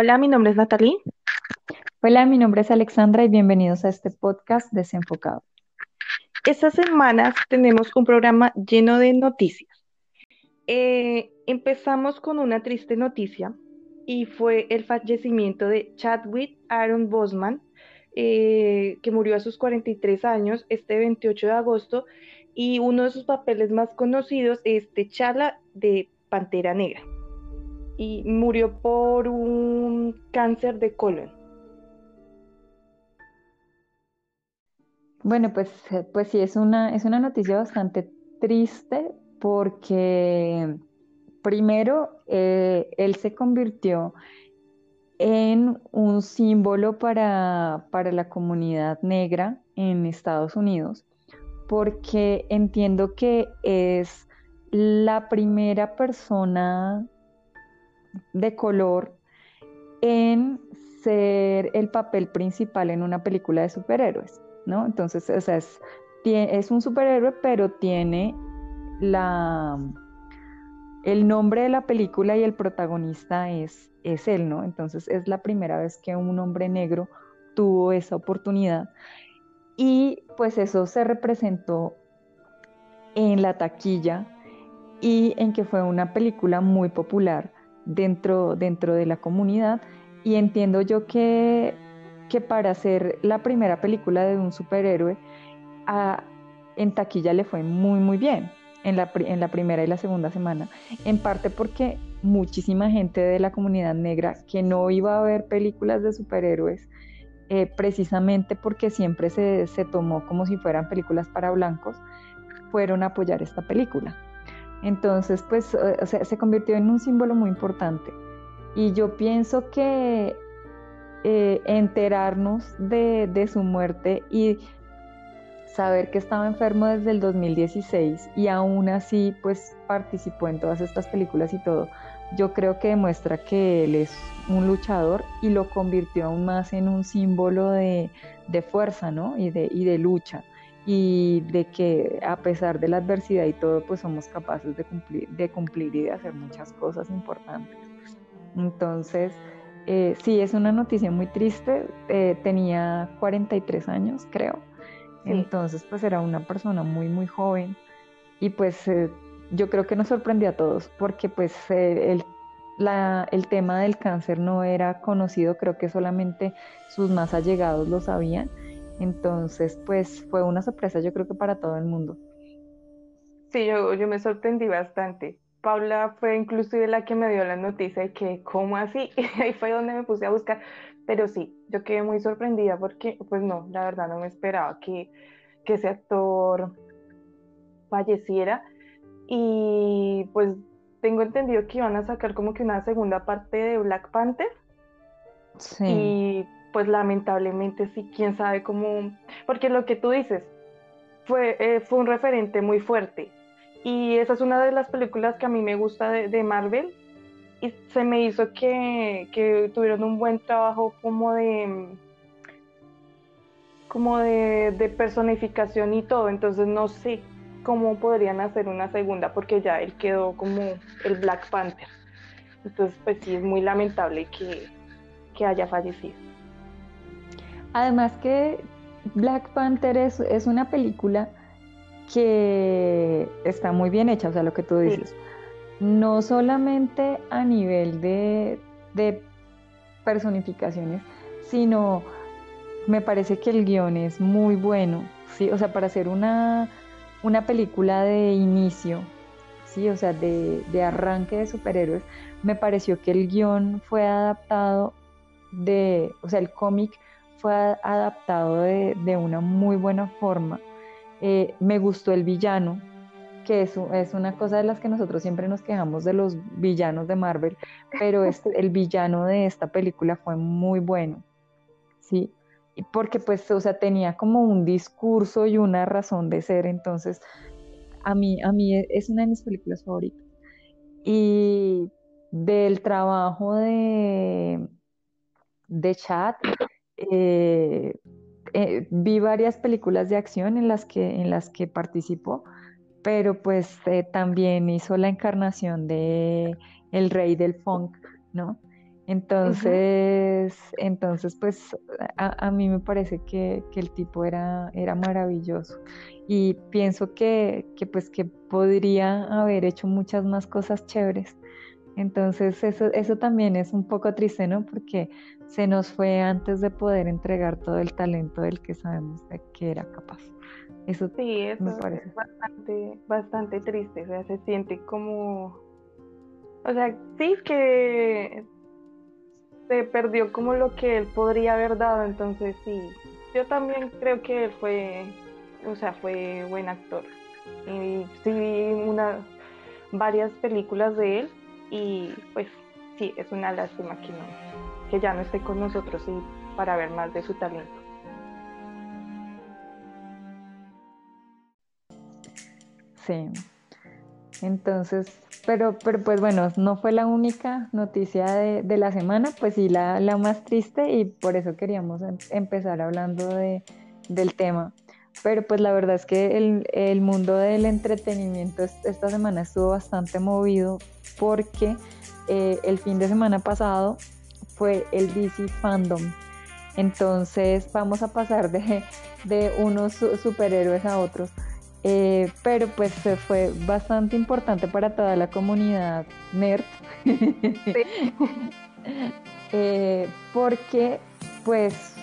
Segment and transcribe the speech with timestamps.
[0.00, 0.96] Hola, mi nombre es Natalie.
[2.02, 5.42] Hola, mi nombre es Alexandra y bienvenidos a este podcast desenfocado.
[6.46, 9.84] Estas semanas tenemos un programa lleno de noticias.
[10.68, 13.54] Eh, empezamos con una triste noticia
[14.06, 17.60] y fue el fallecimiento de Chadwick Aaron Bosman,
[18.14, 22.04] eh, que murió a sus 43 años este 28 de agosto
[22.54, 27.02] y uno de sus papeles más conocidos es T'Challa de Pantera Negra
[27.98, 31.30] y murió por un cáncer de colon.
[35.24, 38.08] Bueno, pues, eh, pues sí, es una, es una noticia bastante
[38.40, 39.10] triste
[39.40, 40.76] porque
[41.42, 44.14] primero eh, él se convirtió
[45.18, 51.04] en un símbolo para, para la comunidad negra en Estados Unidos,
[51.68, 54.28] porque entiendo que es
[54.70, 57.08] la primera persona
[58.32, 59.14] de color
[60.00, 60.60] en
[61.02, 64.86] ser el papel principal en una película de superhéroes, ¿no?
[64.86, 65.80] Entonces, o sea, es,
[66.24, 68.34] es un superhéroe, pero tiene
[69.00, 69.78] la,
[71.04, 74.64] el nombre de la película y el protagonista es, es él, ¿no?
[74.64, 77.08] Entonces, es la primera vez que un hombre negro
[77.54, 78.90] tuvo esa oportunidad.
[79.76, 81.94] Y pues eso se representó
[83.14, 84.26] en la taquilla
[85.00, 87.52] y en que fue una película muy popular
[87.88, 89.80] dentro, dentro de la comunidad
[90.22, 91.74] y entiendo yo que,
[92.28, 95.16] que para ser la primera película de un superhéroe,
[96.76, 98.50] en taquilla le fue muy, muy bien
[98.84, 100.68] en la, en la primera y la segunda semana,
[101.04, 106.02] en parte porque muchísima gente de la comunidad negra que no iba a ver películas
[106.02, 106.88] de superhéroes,
[107.48, 111.96] eh, precisamente porque siempre se, se tomó como si fueran películas para blancos,
[112.70, 114.14] fueron a apoyar esta película.
[114.82, 118.12] Entonces, pues, o sea, se convirtió en un símbolo muy importante.
[118.74, 120.36] Y yo pienso que
[121.24, 124.58] eh, enterarnos de, de, su muerte y
[125.74, 131.06] saber que estaba enfermo desde el 2016 y aún así, pues, participó en todas estas
[131.08, 131.88] películas y todo,
[132.36, 134.16] yo creo que demuestra que él es
[134.48, 138.10] un luchador y lo convirtió aún más en un símbolo de,
[138.48, 139.36] de fuerza, ¿no?
[139.38, 140.44] Y de, y de lucha
[140.90, 145.28] y de que a pesar de la adversidad y todo, pues somos capaces de cumplir,
[145.28, 147.76] de cumplir y de hacer muchas cosas importantes.
[148.56, 149.34] Entonces,
[149.86, 151.86] eh, sí, es una noticia muy triste.
[152.08, 154.60] Eh, tenía 43 años, creo.
[155.26, 157.76] Entonces, pues era una persona muy, muy joven.
[158.40, 159.10] Y pues eh,
[159.50, 162.24] yo creo que nos sorprendió a todos porque pues el,
[162.78, 166.54] la, el tema del cáncer no era conocido, creo que solamente
[166.88, 168.48] sus más allegados lo sabían
[169.00, 172.16] entonces, pues fue una sorpresa yo creo que para todo el mundo.
[173.50, 175.38] Sí, yo, yo me sorprendí bastante.
[175.60, 179.10] Paula fue inclusive la que me dio la noticia de que, ¿cómo así?
[179.16, 180.60] Y ahí fue donde me puse a buscar.
[181.06, 185.10] Pero sí, yo quedé muy sorprendida porque, pues no, la verdad no me esperaba que,
[185.64, 186.72] que ese actor
[187.88, 188.62] falleciera.
[189.26, 190.54] Y pues
[191.00, 194.48] tengo entendido que iban a sacar como que una segunda parte de Black Panther.
[195.58, 195.84] Sí.
[195.86, 199.10] Y pues lamentablemente sí, quién sabe cómo,
[199.46, 200.44] porque lo que tú dices
[201.24, 203.32] fue, eh, fue un referente muy fuerte
[203.82, 206.94] y esa es una de las películas que a mí me gusta de, Marvel
[207.60, 211.88] y se me hizo que, que, tuvieron un buen trabajo como de
[213.88, 217.22] como de, de personificación y todo, entonces no sé
[217.64, 220.74] cómo podrían hacer una segunda porque ya él quedó como
[221.04, 221.88] el Black Panther.
[222.64, 224.68] Entonces, pues sí, es muy lamentable que,
[225.36, 226.28] que haya fallecido.
[227.72, 228.58] Además que
[229.14, 231.28] Black Panther es, una película
[232.12, 235.14] que está muy bien hecha, o sea, lo que tú dices.
[235.80, 238.58] No solamente a nivel de,
[240.04, 241.02] personificaciones,
[241.48, 242.02] sino
[242.86, 245.04] me parece que el guion es muy bueno,
[245.36, 245.50] ¿sí?
[245.50, 246.70] O sea, para hacer una,
[247.22, 249.00] una película de inicio,
[249.66, 249.88] ¿sí?
[249.90, 252.02] O sea, de, de arranque de superhéroes,
[252.42, 254.94] me pareció que el guion fue adaptado
[255.52, 256.98] de, o sea, el cómic
[257.38, 260.60] fue adaptado de, una muy buena forma.
[261.20, 262.80] Eh, me gustó el villano,
[263.44, 267.08] que es, es, una cosa de las que nosotros siempre nos quejamos de los villanos
[267.08, 267.56] de Marvel,
[267.98, 271.22] pero este, el villano de esta película fue muy bueno,
[272.00, 272.32] ¿sí?
[272.92, 277.20] Porque pues, o sea, tenía como un discurso y una razón de ser, entonces,
[278.04, 280.22] a mí, a mí es una de mis películas favoritas.
[281.04, 281.90] Y
[282.30, 284.68] del trabajo de,
[285.66, 286.34] de Chad,
[286.98, 287.94] eh,
[288.54, 292.44] eh, vi varias películas de acción en las que, en las que participó,
[293.02, 296.56] pero pues eh, también hizo la encarnación de
[296.92, 297.96] el rey del funk,
[298.32, 298.58] ¿no?
[299.06, 301.74] Entonces, entonces pues
[302.18, 305.80] a, mí me parece que, el tipo era, era maravilloso
[306.28, 311.38] y pienso que, pues que podría haber hecho muchas más cosas chéveres.
[311.96, 314.66] Entonces eso, eso también es un poco triste, ¿no?
[314.66, 315.08] Porque
[315.48, 319.70] se nos fue antes de poder entregar todo el talento del que sabemos de que
[319.70, 320.20] era capaz.
[320.86, 322.08] Eso sí, eso me parece.
[322.08, 325.58] es bastante, bastante triste, o sea, se siente como,
[326.64, 328.44] o sea, sí que
[329.68, 332.80] se perdió como lo que él podría haber dado, entonces sí,
[333.34, 335.04] yo también creo que él fue,
[335.66, 337.02] o sea, fue buen actor.
[337.66, 339.26] Y sí vi una,
[339.92, 341.30] varias películas de él
[341.70, 342.46] y pues
[342.98, 344.47] sí, es una lástima que, no,
[344.88, 347.72] que ya no esté con nosotros y para ver más de su talento.
[353.06, 353.30] Sí.
[354.42, 359.68] Entonces, pero, pero pues bueno, no fue la única noticia de, la semana, pues sí
[359.68, 363.64] la, la, más triste y por eso queríamos em, empezar hablando de,
[364.08, 364.72] del tema.
[365.22, 370.20] Pero pues la verdad es que el, el mundo del entretenimiento esta semana estuvo bastante
[370.20, 370.78] movido
[371.18, 371.76] porque
[372.28, 373.96] eh, el fin de semana pasado
[374.58, 376.12] fue el DC Fandom.
[376.76, 378.82] Entonces vamos a pasar de,
[379.24, 381.30] de unos superhéroes a otros.
[381.84, 382.92] Eh, pero pues
[383.26, 386.64] fue bastante importante para toda la comunidad nerd.
[389.50, 391.00] Eh, porque
[391.42, 391.94] pues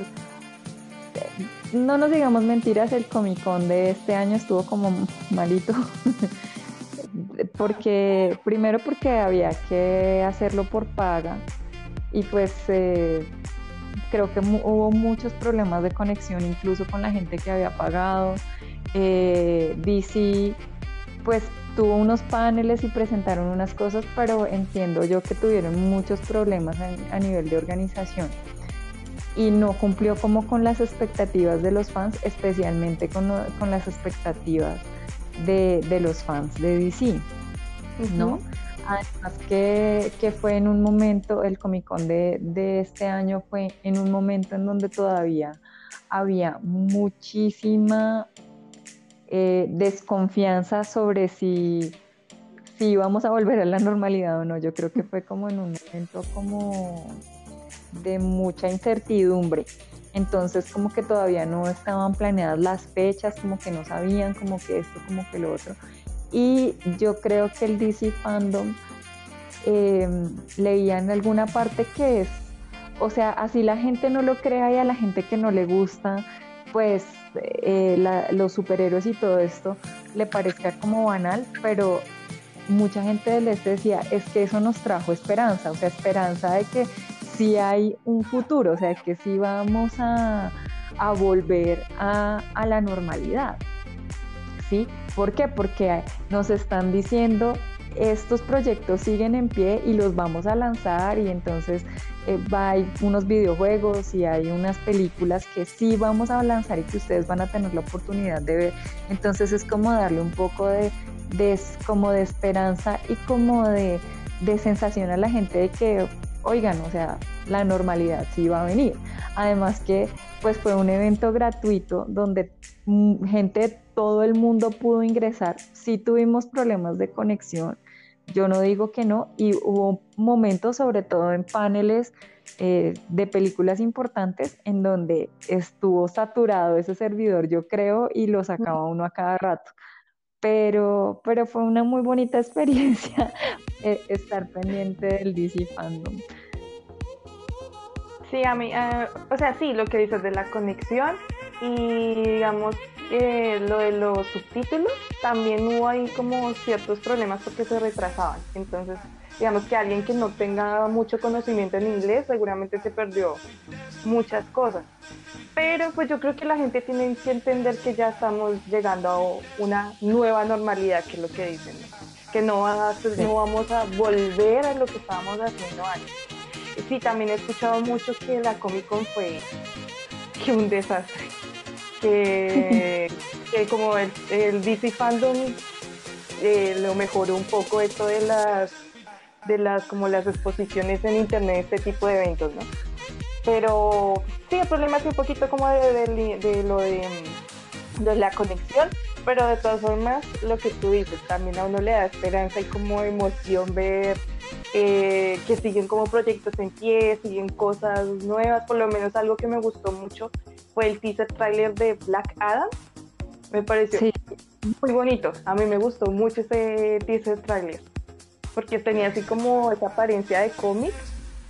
[1.73, 4.91] no nos digamos mentiras, el Comic Con de este año estuvo como
[5.29, 5.73] malito.
[7.57, 11.37] porque primero porque había que hacerlo por paga
[12.11, 13.27] y pues eh,
[14.11, 18.35] creo que hubo muchos problemas de conexión incluso con la gente que había pagado.
[18.93, 20.55] Eh, DC
[21.23, 21.43] pues
[21.75, 26.77] tuvo unos paneles y presentaron unas cosas, pero entiendo yo que tuvieron muchos problemas
[27.11, 28.29] a, nivel de organización.
[29.35, 34.79] Y no cumplió como con las expectativas de los fans, especialmente con, las expectativas
[35.45, 37.19] de, los fans de DC,
[38.15, 38.39] ¿no?
[38.87, 44.11] Además que, fue en un momento, el Comic Con de, este año fue en un
[44.11, 45.53] momento en donde todavía
[46.09, 48.27] había muchísima
[49.27, 51.91] eh, desconfianza sobre si,
[52.77, 54.57] si íbamos a volver a la normalidad o no.
[54.57, 57.07] Yo creo que fue como en un momento como
[58.03, 59.65] de mucha incertidumbre.
[60.13, 64.79] Entonces como que todavía no estaban planeadas las fechas, como que no sabían, como que
[64.79, 65.75] esto, como que lo otro.
[66.35, 68.75] Y yo creo que el DC Fandom
[69.65, 70.05] eh,
[70.57, 72.27] leía en alguna parte que es,
[72.99, 75.65] o sea, así la gente no lo crea y a la gente que no le
[75.65, 76.25] gusta,
[76.73, 77.05] pues
[77.35, 77.95] eh,
[78.31, 79.77] los superhéroes y todo esto
[80.13, 82.01] le parezca como banal, pero
[82.67, 86.85] mucha gente les decía, es que eso nos trajo esperanza, o sea, esperanza de que
[87.37, 90.51] sí hay un futuro, o sea, que sí vamos a,
[91.17, 93.55] volver a, a la normalidad.
[94.69, 94.85] ¿Sí?
[95.15, 95.47] ¿Por qué?
[95.47, 97.53] Porque nos están diciendo
[97.95, 101.85] estos proyectos siguen en pie y los vamos a lanzar y entonces
[102.27, 106.97] eh, hay unos videojuegos y hay unas películas que sí vamos a lanzar y que
[106.97, 108.73] ustedes van a tener la oportunidad de ver.
[109.09, 110.91] Entonces es como darle un poco de,
[111.85, 113.99] como de esperanza y como de,
[114.41, 116.07] de sensación a la gente de que,
[116.45, 118.93] oigan, o sea, la normalidad sí va a venir.
[119.35, 120.07] Además que
[120.41, 122.51] pues fue un evento gratuito donde
[122.85, 125.57] mm, gente de todo el mundo pudo ingresar.
[125.73, 127.77] Sí tuvimos problemas de conexión,
[128.33, 132.13] yo no digo que no, y hubo momentos, sobre todo en paneles
[132.59, 138.85] eh, de películas importantes, en donde estuvo saturado ese servidor, yo creo, y lo sacaba
[138.85, 139.71] uno a cada rato.
[140.39, 143.33] Pero, pero fue una muy bonita experiencia
[143.83, 146.17] eh, estar pendiente del DC Fandom.
[148.31, 151.15] Sí, a mí, eh, o sea, sí, lo que dices de la conexión
[151.61, 152.75] y digamos
[153.11, 154.91] eh, lo de los subtítulos,
[155.21, 158.39] también hubo ahí como ciertos problemas porque se retrasaban.
[158.55, 158.97] Entonces,
[159.37, 163.35] digamos que alguien que no tenga mucho conocimiento en inglés seguramente se perdió
[164.05, 164.83] muchas cosas.
[165.53, 169.63] Pero pues yo creo que la gente tiene que entender que ya estamos llegando a
[169.63, 171.75] una nueva normalidad, que es lo que dicen,
[172.33, 176.34] que no, no vamos a volver a lo que estábamos haciendo antes.
[176.87, 179.39] Sí, también he escuchado mucho que la Comic Con fue
[180.43, 181.23] que un desastre
[182.01, 183.09] que,
[183.69, 185.37] como el, DC Fandom
[186.41, 188.71] eh, lo mejoró un poco esto de las
[189.47, 192.61] de las como las exposiciones en internet, este tipo de eventos, ¿no?
[193.43, 197.07] Pero sí, el problema es un poquito como de, lo de,
[197.99, 198.89] de, la conexión,
[199.23, 202.63] pero de todas formas, lo que tú dices, también a uno le da esperanza y
[202.65, 204.17] como emoción ver
[204.73, 209.47] eh, que siguen como proyectos en pie, siguen cosas nuevas, por lo menos algo que
[209.47, 210.31] me gustó mucho
[210.73, 212.69] fue el teaser trailer de Black Adam,
[213.51, 213.99] me pareció
[214.81, 217.79] muy bonito, a mí me gustó mucho ese teaser trailer,
[218.53, 220.93] porque tenía así como esa apariencia de cómic,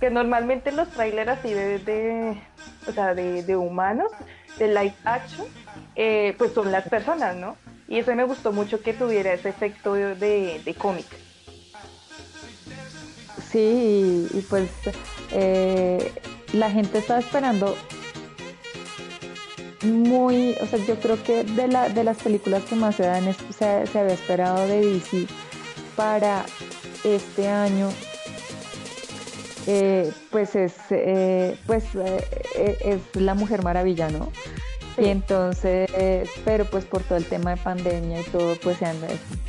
[0.00, 2.40] que normalmente los trailers así de,
[2.86, 4.12] o sea, de, humanos,
[4.58, 5.46] de live action,
[5.94, 7.56] eh, pues son las personas, ¿no?
[7.88, 11.06] Y eso me gustó mucho que tuviera ese efecto de, de cómic.
[13.50, 14.68] Sí, y, pues
[15.30, 16.12] eh,
[16.52, 17.76] la gente estaba esperando
[19.84, 23.32] muy, o sea, yo creo que de, la, de las películas que más se, dan,
[23.34, 25.26] se, se había esperado de DC
[25.94, 26.44] para
[27.04, 27.88] este año,
[29.66, 34.32] eh, pues es eh, pues es la Mujer Maravilla, ¿no?
[34.98, 35.90] Y entonces,
[36.46, 38.86] pero pues por todo el tema de pandemia y todo, pues se,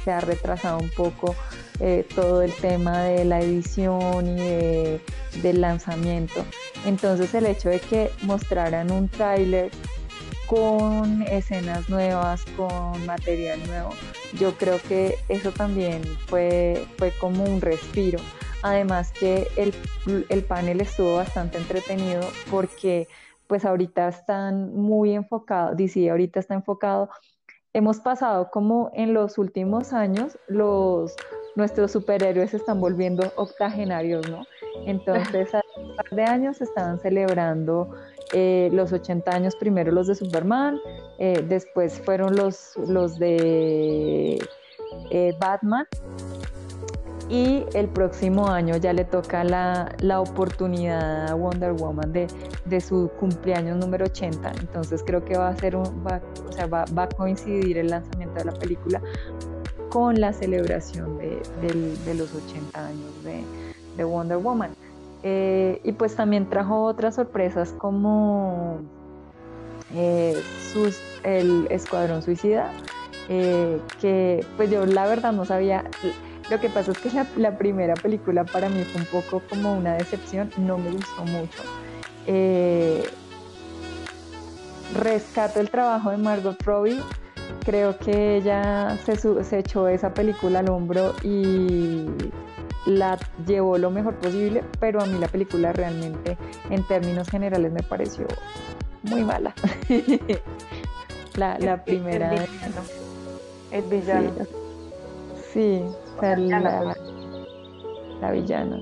[0.04, 1.36] se ha retrasado un poco
[1.80, 5.00] eh, todo el tema de la edición y
[5.42, 6.44] del lanzamiento.
[6.86, 9.70] Entonces el hecho de que mostraran un tráiler
[10.48, 13.90] con escenas nuevas, con material nuevo,
[14.40, 18.20] yo creo que eso también fue, fue como un respiro.
[18.64, 19.74] Además que el,
[20.30, 23.08] el panel estuvo bastante entretenido porque
[23.48, 27.10] pues ahorita están muy enfocados, DC ahorita está enfocado,
[27.74, 31.16] hemos pasado como en los últimos años los
[31.58, 34.46] nuestros superhéroes se están volviendo octogenarios, ¿no?
[34.86, 37.90] Entonces, hace un par de años estaban celebrando
[38.32, 40.80] eh, los 80 años, primero los de Superman,
[41.18, 44.40] eh, después fueron los, los de
[45.10, 45.88] eh, Batman,
[47.30, 53.78] y el próximo año ya le toca la, oportunidad a Wonder Woman de, su cumpleaños
[53.78, 54.52] número 80.
[54.60, 58.36] Entonces creo que va a ser un, va, o sea, va, a coincidir el lanzamiento
[58.36, 59.02] de la película
[59.90, 64.72] con la celebración de, los 80 años de, Wonder Woman.
[65.24, 68.80] Eh, y pues también trajo otras sorpresas como
[69.94, 70.40] eh,
[70.72, 72.72] sus, el Escuadrón Suicida,
[73.28, 75.84] eh, que pues yo la verdad no sabía
[76.50, 79.96] lo que pasa es que la, primera película para mí fue un poco como una
[79.96, 81.62] decepción, no me gustó mucho.
[82.26, 83.04] Eh,
[84.96, 87.02] rescato el trabajo de Margot Robbie,
[87.66, 92.06] creo que ella se, se echó esa película al hombro y
[92.86, 96.38] la llevó lo mejor posible, pero a mí la película realmente
[96.70, 98.26] en términos generales me pareció
[99.04, 99.54] muy mala.
[101.36, 102.34] la, primera...
[103.70, 104.32] El villano.
[105.54, 105.84] sí
[106.22, 106.96] la,
[108.22, 108.80] la, villana.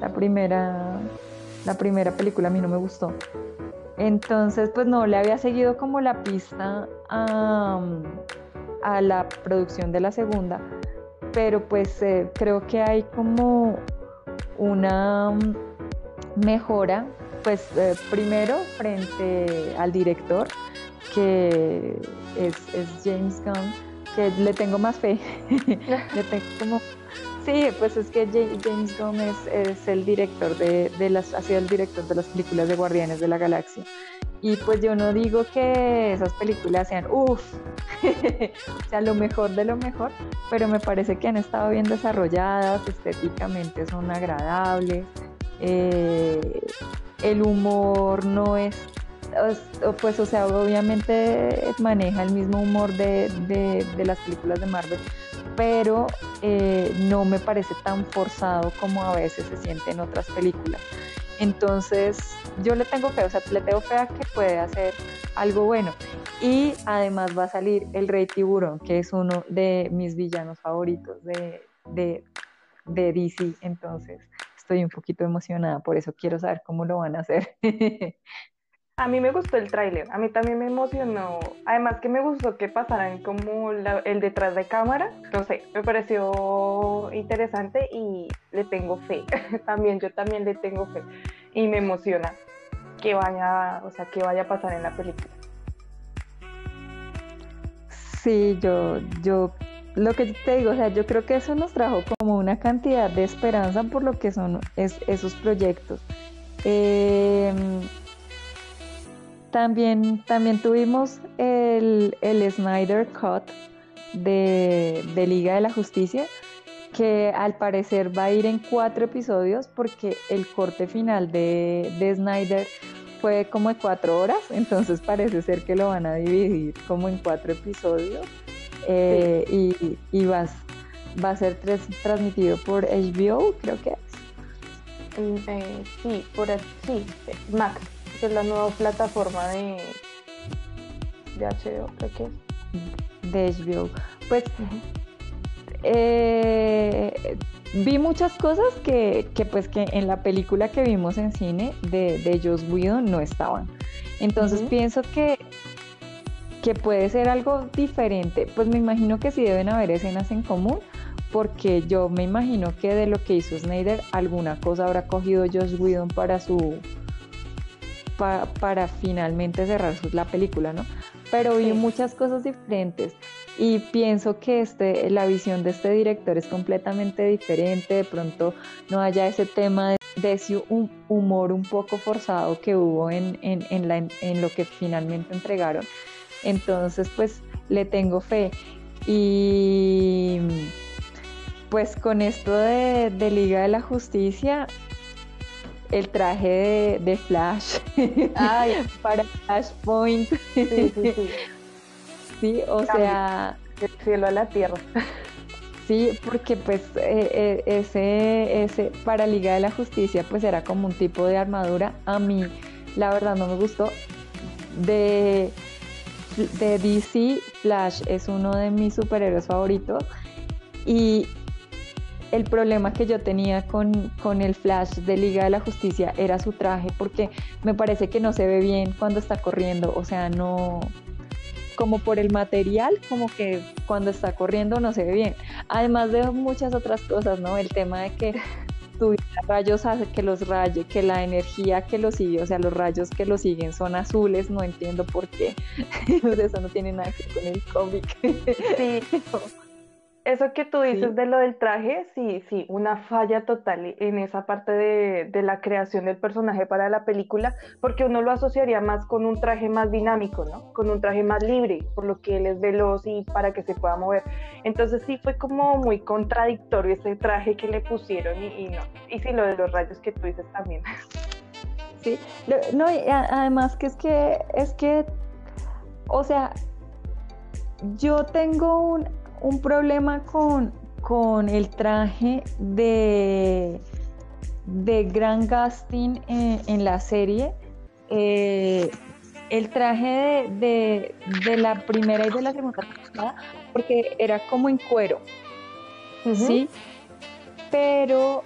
[0.00, 1.00] La primera,
[1.64, 3.12] la primera película a mí no me gustó.
[3.96, 7.80] Entonces, pues no le había seguido como la pista a,
[9.00, 10.60] la producción de la segunda,
[11.32, 13.76] pero pues eh, creo que hay como
[14.58, 15.32] una
[16.36, 17.06] mejora,
[17.42, 20.48] pues eh, primero frente al director,
[21.14, 21.96] que
[22.36, 23.72] es, es James Gunn,
[24.14, 25.18] que le tengo más fe.
[25.50, 26.80] le tengo como...
[27.44, 32.02] Sí, pues es que James Gunn es, el director de, las, ha sido el director
[32.08, 33.84] de las películas de Guardianes de la Galaxia.
[34.40, 37.42] Y pues yo no digo que esas películas sean, uff,
[38.02, 40.10] o sea, lo mejor de lo mejor,
[40.50, 45.04] pero me parece que han estado bien desarrolladas, estéticamente son agradables,
[45.60, 46.60] eh,
[47.22, 48.76] el humor no es
[50.00, 54.98] pues, o sea, obviamente maneja el mismo humor de, las películas de Marvel,
[55.56, 56.06] pero
[56.42, 60.80] eh, no me parece tan forzado como a veces se siente en otras películas.
[61.40, 64.94] Entonces, yo le tengo fe, o sea, le tengo fe a que puede hacer
[65.34, 65.92] algo bueno.
[66.40, 71.22] Y además va a salir el Rey Tiburón, que es uno de mis villanos favoritos
[71.24, 71.62] de,
[72.86, 73.54] DC.
[73.62, 74.20] Entonces,
[74.56, 77.56] estoy un poquito emocionada, por eso quiero saber cómo lo van a hacer.
[78.96, 81.54] A mí me gustó el tráiler, a mí también me emocionó.
[81.66, 87.10] Además que me gustó que pasaran como el detrás de cámara, no sé, me pareció
[87.12, 89.24] interesante y le tengo fe.
[89.66, 91.02] también yo también le tengo fe
[91.54, 92.34] y me emociona
[93.02, 95.34] que vaya, o sea, que vaya a pasar en la película.
[97.88, 99.52] Sí, yo, yo,
[99.96, 103.10] lo que te digo, o sea, yo creo que eso nos trajo como una cantidad
[103.10, 106.00] de esperanza por lo que son esos proyectos.
[106.64, 107.52] Eh,
[109.54, 112.12] también, también tuvimos el,
[112.50, 113.44] Snyder Cut
[114.12, 116.26] de, Liga de la Justicia,
[116.92, 122.66] que al parecer va a ir en cuatro episodios porque el corte final de, Snyder
[123.20, 127.18] fue como de cuatro horas, entonces parece ser que lo van a dividir como en
[127.18, 128.26] cuatro episodios
[128.88, 129.44] eh,
[130.10, 130.48] y, va,
[131.22, 131.60] a ser
[132.02, 133.98] transmitido por HBO, creo que es.
[135.16, 137.06] Eh, sí, por sí,
[137.52, 137.80] Max,
[138.18, 139.76] que es la nueva plataforma de,
[141.38, 143.32] de HBO, creo que es.
[143.32, 143.90] De HBO.
[144.28, 144.44] Pues
[145.82, 147.36] eh,
[147.74, 152.18] vi muchas cosas que, que, pues que en la película que vimos en cine de,
[152.18, 153.68] de Joss Whedon no estaban.
[154.20, 155.38] Entonces pienso que,
[156.62, 158.46] que puede ser algo diferente.
[158.54, 160.78] Pues me imagino que sí deben haber escenas en común,
[161.32, 165.78] porque yo me imagino que de lo que hizo Snyder, alguna cosa habrá cogido Josh
[165.78, 166.76] Whedon para su
[168.16, 170.84] para finalmente cerrar la película, ¿no?
[171.30, 173.14] Pero vi muchas cosas diferentes
[173.58, 178.54] y pienso que este, la visión de este director es completamente diferente, de pronto
[178.90, 180.62] no haya ese tema de, ese
[181.08, 185.84] humor un poco forzado que hubo en, en, la, en lo que finalmente entregaron.
[186.42, 188.50] Entonces, pues le tengo fe.
[189.06, 190.40] Y
[191.74, 194.66] pues con esto de, Liga de la Justicia,
[195.94, 197.78] el traje de, Flash
[199.02, 200.28] para Flashpoint.
[200.52, 201.12] Sí, sí, sí.
[202.40, 203.56] sí o sea.
[203.80, 204.74] Del cielo a la tierra.
[205.86, 210.88] Sí, porque pues eh, eh, ese, ese para Liga de la Justicia pues era como
[210.88, 211.94] un tipo de armadura.
[212.06, 212.44] A mí
[212.96, 213.90] la verdad no me gustó.
[214.84, 215.50] De,
[216.58, 220.04] de DC, Flash es uno de mis superhéroes favoritos.
[220.86, 221.26] Y
[222.34, 226.38] el problema que yo tenía con, con, el Flash de Liga de la Justicia era
[226.38, 227.30] su traje, porque
[227.62, 230.80] me parece que no se ve bien cuando está corriendo, o sea, no,
[231.76, 235.34] como por el material, como que cuando está corriendo no se ve bien.
[235.68, 237.56] Además de muchas otras cosas, ¿no?
[237.56, 238.34] El tema de que
[238.98, 239.14] tu
[239.46, 243.10] rayos hace que los rayos, que la energía que lo sigue, o sea, los rayos
[243.10, 245.54] que lo siguen son azules, no entiendo por qué.
[246.38, 248.16] Eso no tiene nada que ver con el cómic.
[248.76, 249.00] Sí.
[250.24, 254.46] Eso que tú dices de lo del traje, sí, sí, una falla total en esa
[254.46, 259.04] parte de, de, la creación del personaje para la película, porque uno lo asociaría más
[259.04, 260.72] con un traje más dinámico, ¿no?
[260.72, 263.74] Con un traje más libre, por lo que él es veloz y para que se
[263.74, 264.22] pueda mover.
[264.64, 268.80] Entonces sí fue como muy contradictorio ese traje que le pusieron y, no.
[269.10, 270.82] Y sí, lo de los rayos que tú dices también.
[272.00, 272.18] Sí,
[272.74, 275.06] no, y además que es que, es que,
[276.08, 276.52] o sea,
[277.96, 279.08] yo tengo un
[279.40, 283.80] un problema con, con el traje de,
[284.66, 287.52] de Grand Gustin en, la serie.
[288.10, 288.90] Eh,
[289.50, 291.14] el traje de,
[291.56, 293.36] la primera y de la segunda temporada,
[293.72, 295.20] porque era como en cuero,
[296.34, 296.68] ¿sí?
[297.70, 298.42] Pero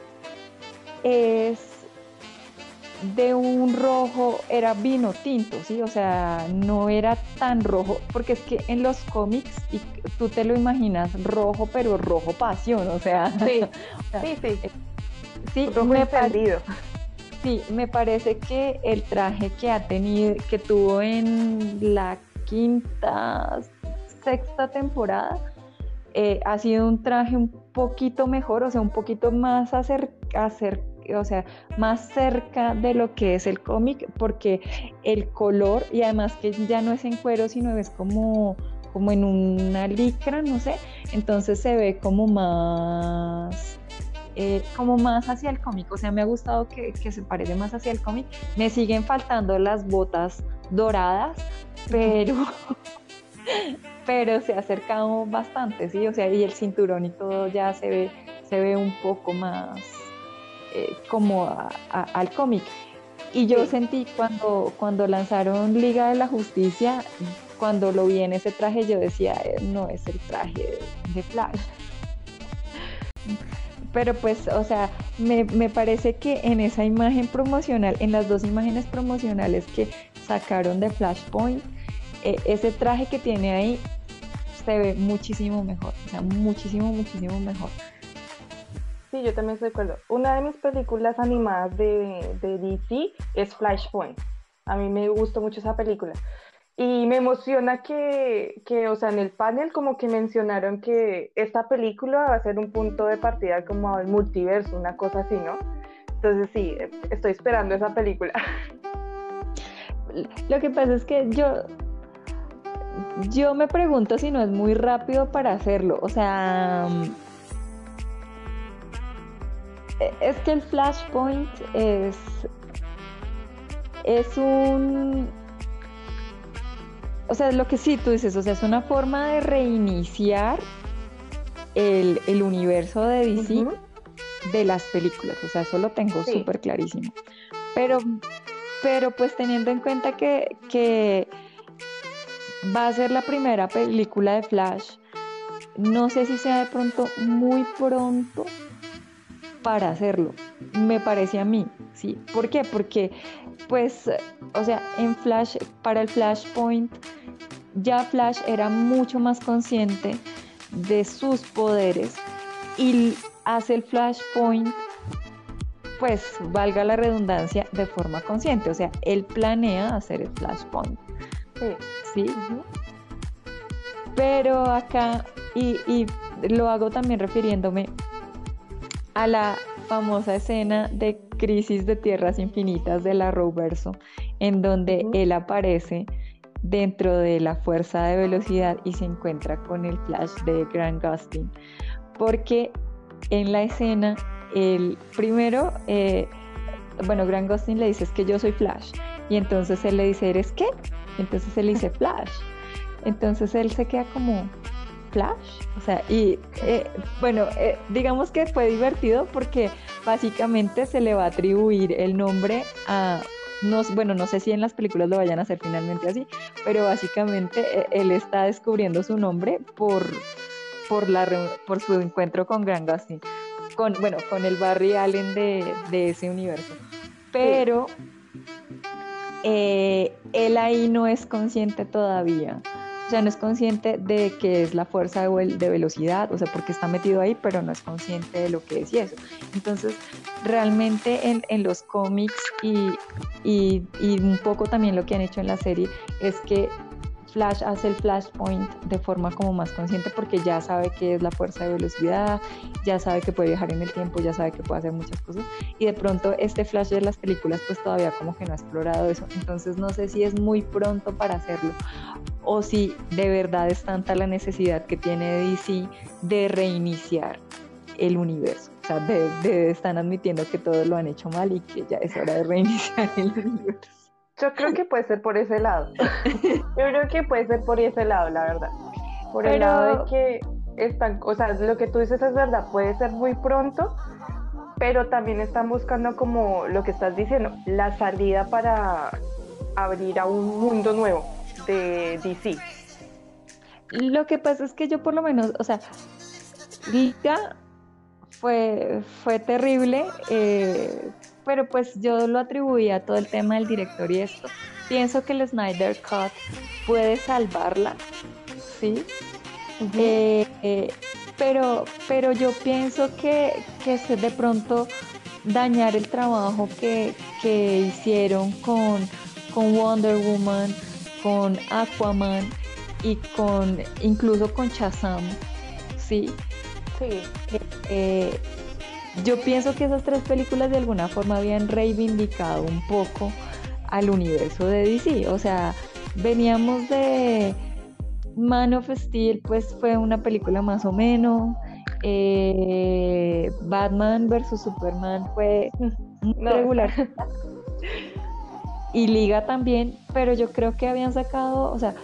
[1.05, 1.68] es
[3.03, 5.83] de un rojo, era vino tinto, ¿sí?
[5.83, 9.79] O sea, no era tan rojo, porque es que en los cómics, y
[10.19, 13.31] tú te lo imaginas rojo, pero rojo pasión, o sea.
[13.39, 13.61] Sí,
[14.23, 14.71] sí, sí.
[15.55, 16.61] Sí, me perdido.
[17.43, 23.61] Sí, me parece que el traje que ha tenido, que tuvo en la quinta,
[24.25, 25.39] sexta temporada,
[26.15, 30.19] eh, ha sido un traje un poquito mejor, o sea, un poquito más acercado
[31.15, 31.45] o sea,
[31.77, 34.61] más cerca de lo que es el cómic, porque
[35.03, 38.57] el color, y además que ya no es en cuero, sino es como,
[38.93, 40.77] como en una licra, no sé,
[41.13, 43.79] entonces se ve como más...
[44.41, 47.57] Eh, como más hacia el cómic, o sea, me ha gustado que, que se parece
[47.57, 48.25] más hacia el cómic.
[48.57, 51.37] Me siguen faltando las botas doradas,
[51.91, 52.37] pero
[54.09, 57.91] pero se ha acercado bastante, sí, o sea, y el cinturón y todo ya se
[57.91, 58.11] ve,
[58.43, 59.81] se ve un poco más,
[60.79, 62.63] eh, como al cómic.
[63.33, 67.05] Y yo sentí cuando, cuando lanzaron Liga de la Justicia,
[67.59, 70.79] cuando lo vi en ese traje, yo decía, eh, no es el traje
[71.15, 71.57] de Flash.
[73.93, 78.87] Pero pues, o sea, me, parece que en esa imagen promocional, en las dos imágenes
[78.87, 79.89] promocionales que
[80.27, 81.63] sacaron de Flashpoint,
[82.23, 83.81] eh, ese traje que tiene ahí
[84.65, 87.71] se ve muchísimo mejor, o sea, muchísimo, muchísimo mejor.
[89.11, 89.97] Sí, yo también estoy de acuerdo.
[90.09, 94.19] Una de mis películas animadas de, de DC es Flashpoint.
[94.67, 96.13] A mí me gustó mucho esa película.
[96.77, 101.69] Y me emociona que, que, o sea, en el panel como que mencionaron que esta
[101.69, 105.59] película va a ser un punto de partida como al multiverso, una cosa así, ¿no?
[106.15, 106.77] Entonces sí,
[107.11, 108.33] estoy esperando esa película.
[110.49, 111.65] Lo que pasa es que yo,
[113.31, 115.99] yo me pregunto si no es muy rápido para hacerlo.
[116.03, 116.87] O sea,
[120.21, 122.17] es que el flashpoint es,
[124.05, 125.29] es un...
[127.29, 130.59] O sea, lo que sí tú dices, o sea, es una forma de reiniciar
[131.75, 133.67] el, universo de DC
[134.53, 137.13] de las películas, o sea, eso lo tengo súper clarísimo.
[137.75, 137.99] Pero,
[138.83, 141.29] pero pues teniendo en cuenta que, que
[142.75, 144.93] va a ser la primera película de Flash,
[145.77, 148.47] no sé si sea de pronto muy pronto
[149.69, 150.35] para hacerlo,
[150.73, 152.19] me parece a mí, ¿sí?
[152.33, 152.63] ¿Por qué?
[152.65, 153.11] Porque,
[153.69, 154.11] pues,
[154.55, 156.91] o sea, en Flash, para el Flashpoint,
[157.75, 160.17] ya Flash era mucho más consciente
[160.71, 162.15] de sus poderes
[162.79, 163.13] y
[163.45, 164.75] hace el Flashpoint,
[166.01, 170.99] pues, valga la redundancia, de forma consciente, o sea, él planea hacer el Flashpoint.
[172.15, 172.25] Sí.
[174.17, 176.07] Pero acá, y, y
[176.49, 177.87] lo hago también refiriéndome
[179.19, 183.91] a la famosa escena de Crisis de Tierras Infinitas de la Roverso,
[184.39, 186.07] en donde él aparece
[186.63, 191.51] dentro de la fuerza de velocidad y se encuentra con el flash de Grant Gustin.
[192.17, 192.71] Porque
[193.31, 194.15] en la escena,
[194.55, 196.29] el primero, eh,
[197.05, 198.93] bueno, Grant Gustin le dice es que yo soy Flash.
[199.31, 200.67] Y entonces él le dice, ¿eres qué?
[201.19, 202.31] Entonces él dice Flash.
[203.05, 204.49] Entonces él se queda como,
[205.11, 205.61] Flash.
[205.77, 206.87] O sea, y eh,
[207.21, 209.71] bueno, eh, digamos que fue divertido porque
[210.05, 213.21] básicamente se le va a atribuir el nombre a...
[213.61, 216.27] No, bueno, no sé si en las películas lo vayan a hacer finalmente así,
[216.65, 220.05] pero básicamente eh, él está descubriendo su nombre por,
[220.89, 221.27] por, la,
[221.67, 223.21] por su encuentro con Grand Gustin,
[223.75, 226.73] con, bueno, con el Barry Allen de, de ese universo.
[227.33, 227.87] Pero
[229.43, 232.63] él ahí no es consciente todavía
[233.09, 236.73] o sea, no es consciente de que es la fuerza de, velocidad, o sea, porque
[236.73, 239.17] está metido ahí, pero no es consciente de lo que es y eso.
[239.55, 239.95] Entonces,
[240.45, 242.93] realmente en, los cómics y,
[243.45, 243.83] y
[244.21, 245.89] un poco también lo que han hecho en la serie
[246.21, 246.69] es que
[247.39, 251.31] Flash hace el flashpoint de forma como más consciente porque ya sabe que es la
[251.31, 252.41] fuerza de velocidad,
[252.85, 255.45] ya sabe que puede viajar en el tiempo, ya sabe que puede hacer muchas cosas
[255.79, 259.09] y de pronto este Flash de las películas pues todavía como que no ha explorado
[259.09, 261.71] eso, entonces no sé si es muy pronto para hacerlo
[262.43, 265.87] o si de verdad es tanta la necesidad que tiene DC
[266.23, 267.39] de reiniciar
[267.99, 268.73] el universo.
[268.83, 272.17] O sea, de, están admitiendo que todos lo han hecho mal y que ya es
[272.17, 273.98] hora de reiniciar el universo.
[274.41, 275.93] Yo creo que puede ser por ese lado.
[276.43, 278.71] Yo creo que puede ser por ese lado, la verdad.
[279.33, 280.41] Por el lado de que
[280.77, 283.95] están, o sea, lo que tú dices es verdad, puede ser muy pronto,
[284.79, 289.11] pero también están buscando como lo que estás diciendo, la salida para
[289.77, 291.25] abrir a un mundo nuevo
[291.67, 292.57] de DC.
[293.91, 295.81] Lo que pasa es que yo por lo menos, o sea,
[296.93, 297.57] Liga
[298.31, 301.11] fue, fue terrible, eh,
[301.49, 304.49] pero pues yo lo atribuía a todo el tema del director y esto.
[304.87, 306.31] Pienso que el Snyder Cut
[306.87, 307.97] puede salvarla,
[308.79, 309.03] ¿sí?
[309.95, 310.93] Eh, eh,
[311.39, 314.89] pero, pero yo pienso que, que de pronto
[315.45, 319.09] dañar el trabajo que, hicieron con,
[319.55, 320.75] con Wonder Woman,
[321.23, 322.47] con Aquaman
[323.03, 325.25] y con incluso con Shazam,
[325.97, 326.31] ¿sí?
[326.99, 327.23] Sí.
[327.89, 328.39] Eh,
[329.25, 333.33] yo pienso que esas tres películas de alguna forma habían reivindicado un poco
[333.89, 335.29] al universo de DC.
[335.29, 335.75] O sea,
[336.17, 337.55] veníamos de
[338.37, 341.57] Man of Steel, pues fue una película más o menos.
[342.03, 345.71] Eh, Batman vs Superman fue
[346.41, 346.91] regular.
[348.93, 351.95] y Liga también, pero yo creo que habían sacado, o sea,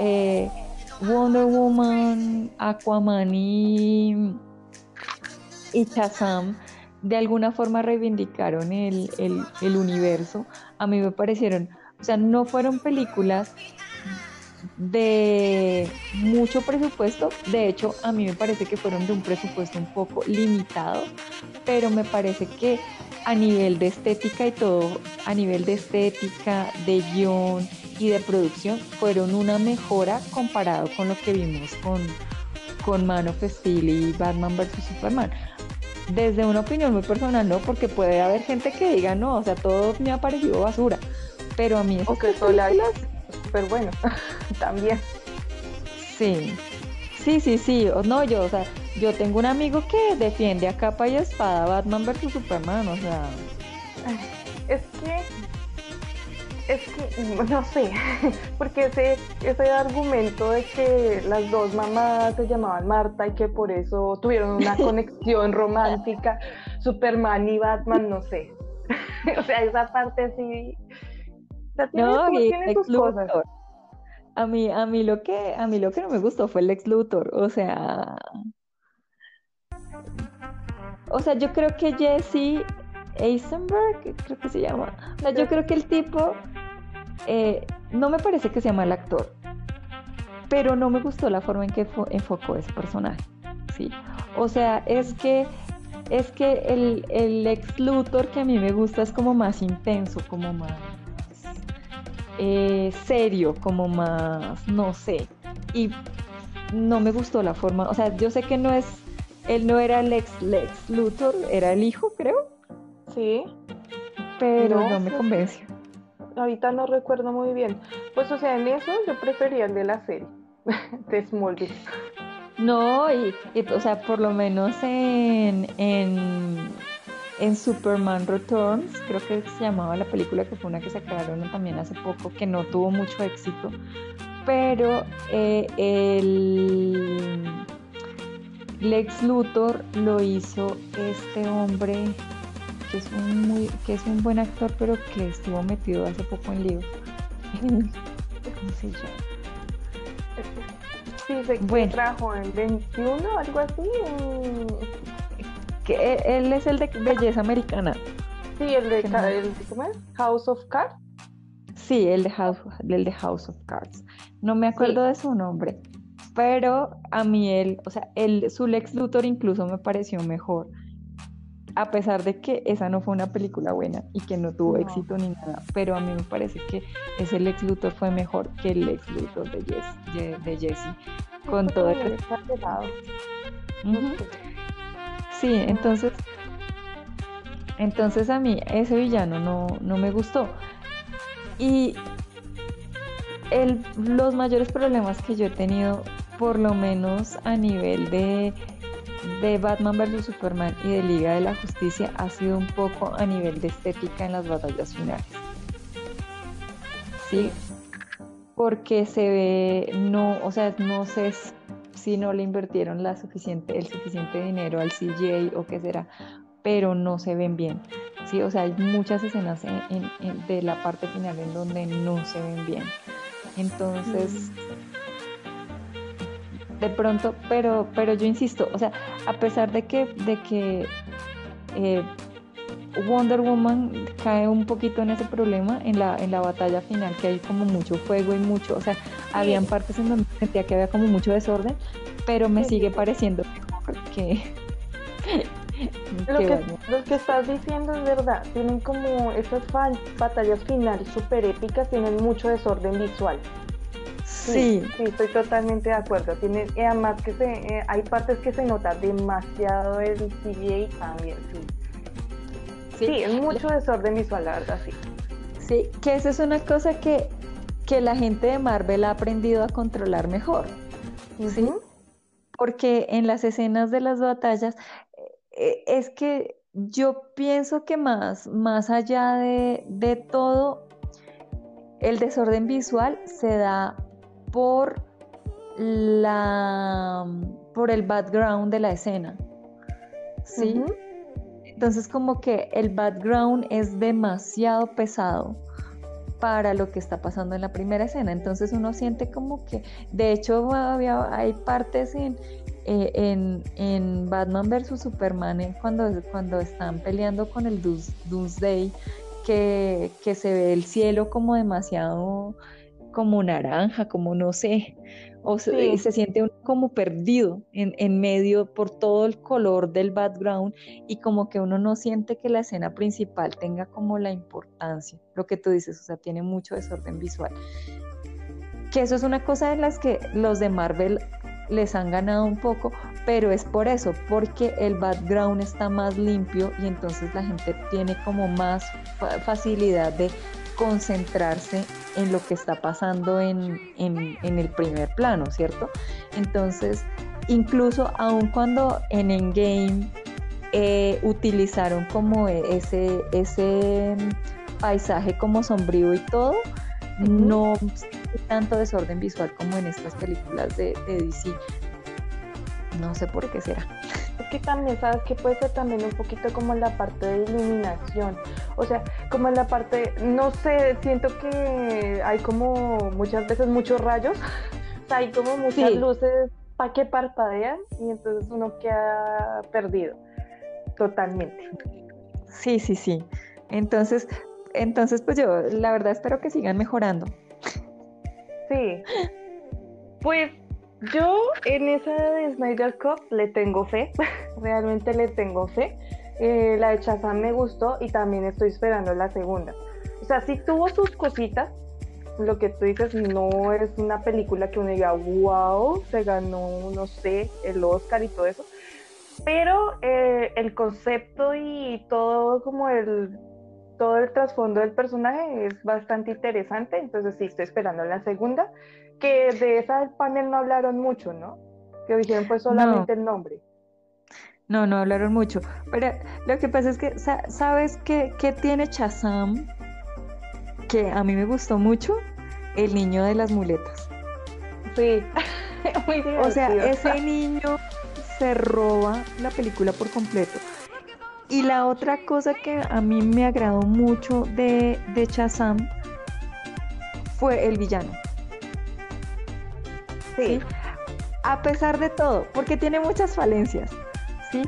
[0.00, 0.50] eh,
[1.02, 4.34] Wonder Woman, Aquaman y
[5.76, 6.56] y Shazam
[7.02, 9.10] de alguna forma reivindicaron el,
[9.60, 10.46] universo.
[10.78, 11.68] A mí me parecieron,
[12.00, 13.54] o sea, no fueron películas
[14.78, 19.92] de mucho presupuesto, de hecho a mí me parece que fueron de un presupuesto un
[19.92, 21.04] poco limitado,
[21.64, 22.80] pero me parece que
[23.26, 28.78] a nivel de estética y todo, a nivel de estética, de guion y de producción,
[28.78, 32.00] fueron una mejora comparado con lo que vimos con,
[32.84, 34.84] con Man of Steel y Batman vs.
[34.88, 35.30] Superman
[36.08, 37.58] desde una opinión muy personal, ¿no?
[37.58, 40.98] Porque puede haber gente que diga, no, o sea, todo me ha parecido basura.
[41.56, 42.92] Pero a mí es que películas...
[43.30, 43.90] súper bueno,
[44.58, 45.00] también.
[46.16, 46.54] Sí,
[47.22, 47.88] sí, sí, sí.
[48.04, 48.64] No, yo, o sea,
[49.00, 53.24] yo tengo un amigo que defiende a capa y espada Batman versus Superman, o sea.
[54.68, 55.35] Es que
[56.68, 57.92] es que no sé,
[58.58, 63.70] porque ese, ese argumento de que las dos mamás se llamaban Marta y que por
[63.70, 66.38] eso tuvieron una conexión romántica,
[66.80, 68.52] Superman y Batman, no sé.
[69.38, 70.76] o sea, esa parte sí.
[71.92, 73.30] no, tiene sus cosas.
[74.34, 76.70] A mí, a mí lo que, a mí lo que no me gustó fue el
[76.70, 78.16] ex Luthor, o sea,
[81.10, 82.64] o sea, yo creo que Jesse
[83.18, 84.92] Eisenberg, creo que se llama.
[85.16, 86.34] O sea, yo creo que el tipo
[87.26, 89.32] eh, no me parece que sea mal actor,
[90.48, 93.20] pero no me gustó la forma en que enfocó ese personaje.
[93.76, 93.90] Sí.
[94.36, 95.46] O sea, es que
[96.10, 100.20] es que el, el ex Luthor que a mí me gusta es como más intenso,
[100.28, 100.72] como más
[102.38, 105.26] eh, serio, como más, no sé.
[105.72, 105.90] Y
[106.72, 108.86] no me gustó la forma, o sea, yo sé que no es,
[109.48, 112.48] él no era el ex Lex Luthor, era el hijo, creo.
[113.14, 113.44] Sí.
[114.38, 115.64] Pero no, me convence.
[116.36, 117.78] Ahorita no recuerdo muy bien.
[118.14, 120.28] Pues, o sea, en eso yo prefería el de la serie,
[121.08, 121.74] de Smallville.
[122.58, 123.34] No, y,
[123.74, 126.74] o sea, por lo menos en, en,
[127.54, 131.94] Superman Returns, creo que se llamaba la película, que fue una que sacaron también hace
[131.94, 133.70] poco, que no tuvo mucho éxito,
[134.46, 137.44] pero eh, el
[138.80, 142.06] Lex Luthor lo hizo este hombre
[142.90, 146.52] que es un muy, que es un buen actor, pero que estuvo metido hace poco
[146.52, 146.80] en lío.
[147.60, 149.26] ¿Cómo se llama?
[151.26, 151.92] Sí, se bueno.
[151.92, 153.82] trajo en 21, algo así.
[155.84, 157.94] Que él es el de belleza americana.
[158.58, 159.98] Sí, el de, el, ¿cómo es?
[160.14, 160.94] House of Cards.
[161.74, 164.04] Sí, el de House, el de House of Cards.
[164.40, 165.80] No me acuerdo de su nombre,
[166.34, 170.68] pero a mí él, o sea, el, su Lex Luthor incluso me pareció mejor
[171.76, 175.18] a pesar de que esa no fue una película buena y que no tuvo éxito
[175.18, 176.82] ni nada, pero a mí me parece que
[177.18, 180.88] ese Lex Luthor fue mejor que el Lex Luthor de, Jess, de Jesse,
[181.48, 182.16] con todo el...
[185.38, 186.14] Sí, entonces,
[187.76, 190.48] entonces a mí ese villano no, no me gustó.
[191.58, 191.94] Y
[193.50, 196.04] el, los mayores problemas que yo he tenido,
[196.38, 198.54] por lo menos a nivel de
[199.40, 200.26] de Batman vs.
[200.26, 204.26] Superman y de Liga de la Justicia ha sido un poco a nivel de estética
[204.26, 205.24] en las batallas finales.
[207.28, 207.50] ¿Sí?
[208.54, 211.34] Porque se ve, no, o sea, no sé
[211.94, 216.06] si no le invirtieron la suficiente, el suficiente dinero al CGI o qué será,
[216.62, 217.80] pero no se ven bien.
[218.30, 222.66] Sí, o sea, hay muchas escenas de la parte final en donde no se ven
[222.66, 222.84] bien.
[223.56, 224.50] Entonces,
[226.80, 228.92] de pronto, pero, pero yo insisto, o sea,
[229.26, 230.86] a pesar de que, de que
[231.74, 232.02] eh,
[233.06, 237.28] Wonder Woman cae un poquito en ese problema en la, en la batalla final, que
[237.28, 238.96] hay como mucho fuego y mucho, o sea,
[239.32, 241.74] habían partes en donde sentía que había como mucho desorden,
[242.26, 243.42] pero me sigue pareciendo
[244.14, 244.42] que...
[246.28, 249.62] lo, que, lo que estás diciendo es verdad, tienen como esas
[250.18, 253.38] batallas finales super épicas, tienen mucho desorden visual.
[254.52, 256.34] Sí, sí, estoy totalmente de acuerdo.
[256.36, 261.60] Tiene, además que se, eh, hay partes que se nota demasiado el CGI también, sí.
[262.98, 264.90] Sí, es mucho desorden visual, la verdad, sí.
[265.58, 267.28] Sí, que esa es una cosa que,
[267.86, 270.66] que la gente de Marvel ha aprendido a controlar mejor.
[271.48, 271.68] ¿sí?
[272.56, 274.76] Porque en las escenas de las batallas
[275.52, 280.88] eh, es que yo pienso que más, más allá de, de todo,
[282.00, 283.96] el desorden visual se da
[284.52, 285.00] por
[285.76, 287.26] la
[287.74, 289.36] por el background de la escena.
[290.44, 290.82] ¿Sí?
[291.64, 295.56] Entonces como que el background es demasiado pesado
[296.40, 298.32] para lo que está pasando en la primera escena.
[298.32, 299.82] Entonces uno siente como que,
[300.12, 302.36] de hecho, hay partes en,
[302.84, 305.00] eh, en, Batman vs.
[305.00, 308.92] Superman eh, cuando, cuando están peleando con el Doomsday,
[309.44, 312.54] que, que se ve el cielo como demasiado
[313.16, 314.94] como naranja, como no sé,
[315.42, 320.74] o se, siente uno como perdido en, en, medio por todo el color del background
[321.08, 325.46] y como que uno no siente que la escena principal tenga como la importancia, lo
[325.46, 327.54] que tú dices, o sea, tiene mucho desorden visual.
[328.92, 331.18] Que eso es una cosa de las que los de Marvel
[331.70, 332.92] les han ganado un poco,
[333.24, 338.14] pero es por eso, porque el background está más limpio y entonces la gente tiene
[338.26, 338.84] como más
[339.46, 340.28] facilidad de
[340.76, 341.82] concentrarse
[342.16, 345.90] en lo que está pasando en, el primer plano, ¿cierto?
[346.36, 347.04] Entonces,
[347.48, 350.10] incluso aun cuando en Endgame
[350.72, 354.16] eh, utilizaron como ese, ese
[354.80, 356.54] paisaje como sombrío y todo,
[357.20, 357.74] no
[358.48, 361.54] tanto desorden visual como en estas películas de, de DC.
[363.00, 363.86] No sé por qué será.
[364.38, 367.44] Es que también, ¿sabes que Puede ser también un poquito como en la parte de
[367.44, 368.36] iluminación.
[368.76, 374.00] O sea, como en la parte, no sé, siento que hay como muchas veces muchos
[374.00, 374.36] rayos.
[375.04, 380.16] O sea, hay como muchas luces para que parpadean y entonces uno queda perdido.
[380.96, 381.70] totalmente.
[382.48, 383.24] Sí, sí, sí.
[383.70, 384.28] Entonces,
[384.74, 387.26] entonces pues yo la verdad espero que sigan mejorando.
[388.68, 389.02] Sí.
[390.20, 390.50] Pues
[391.12, 394.12] yo en esa de Snyder Cup le tengo fe,
[394.60, 395.96] realmente le tengo fe.
[396.38, 399.74] Eh, la de Chazam me gustó y también estoy esperando la segunda.
[400.20, 401.70] O sea, sí tuvo sus cositas.
[402.38, 407.06] Lo que tú dices no es una película que uno diga, wow, se ganó, no
[407.06, 408.64] sé, el Oscar y todo eso.
[409.44, 413.38] Pero eh, el concepto y todo como el
[413.98, 418.70] todo el trasfondo del personaje es bastante interesante, entonces sí, estoy esperando la segunda,
[419.20, 421.58] que de esa panel no hablaron mucho, ¿no?
[422.06, 423.60] Que dijeron pues solamente el nombre.
[424.68, 425.60] No, no hablaron mucho,
[425.92, 426.12] pero
[426.46, 429.66] lo que pasa es que, ¿sabes qué, qué tiene Chazam?
[430.88, 432.16] Que a mí me gustó mucho,
[432.76, 434.08] el niño de las muletas.
[434.96, 435.22] Sí,
[436.06, 436.48] muy divertido.
[436.48, 437.76] O sea, ese niño
[438.38, 440.58] se roba la película por completo.
[441.48, 445.76] Y la otra cosa que a mí me agradó mucho de, de Shazam
[447.38, 448.10] fue el villano.
[450.36, 450.60] Sí.
[451.42, 453.90] A pesar de todo, porque tiene muchas falencias,
[454.50, 454.62] ¿sí?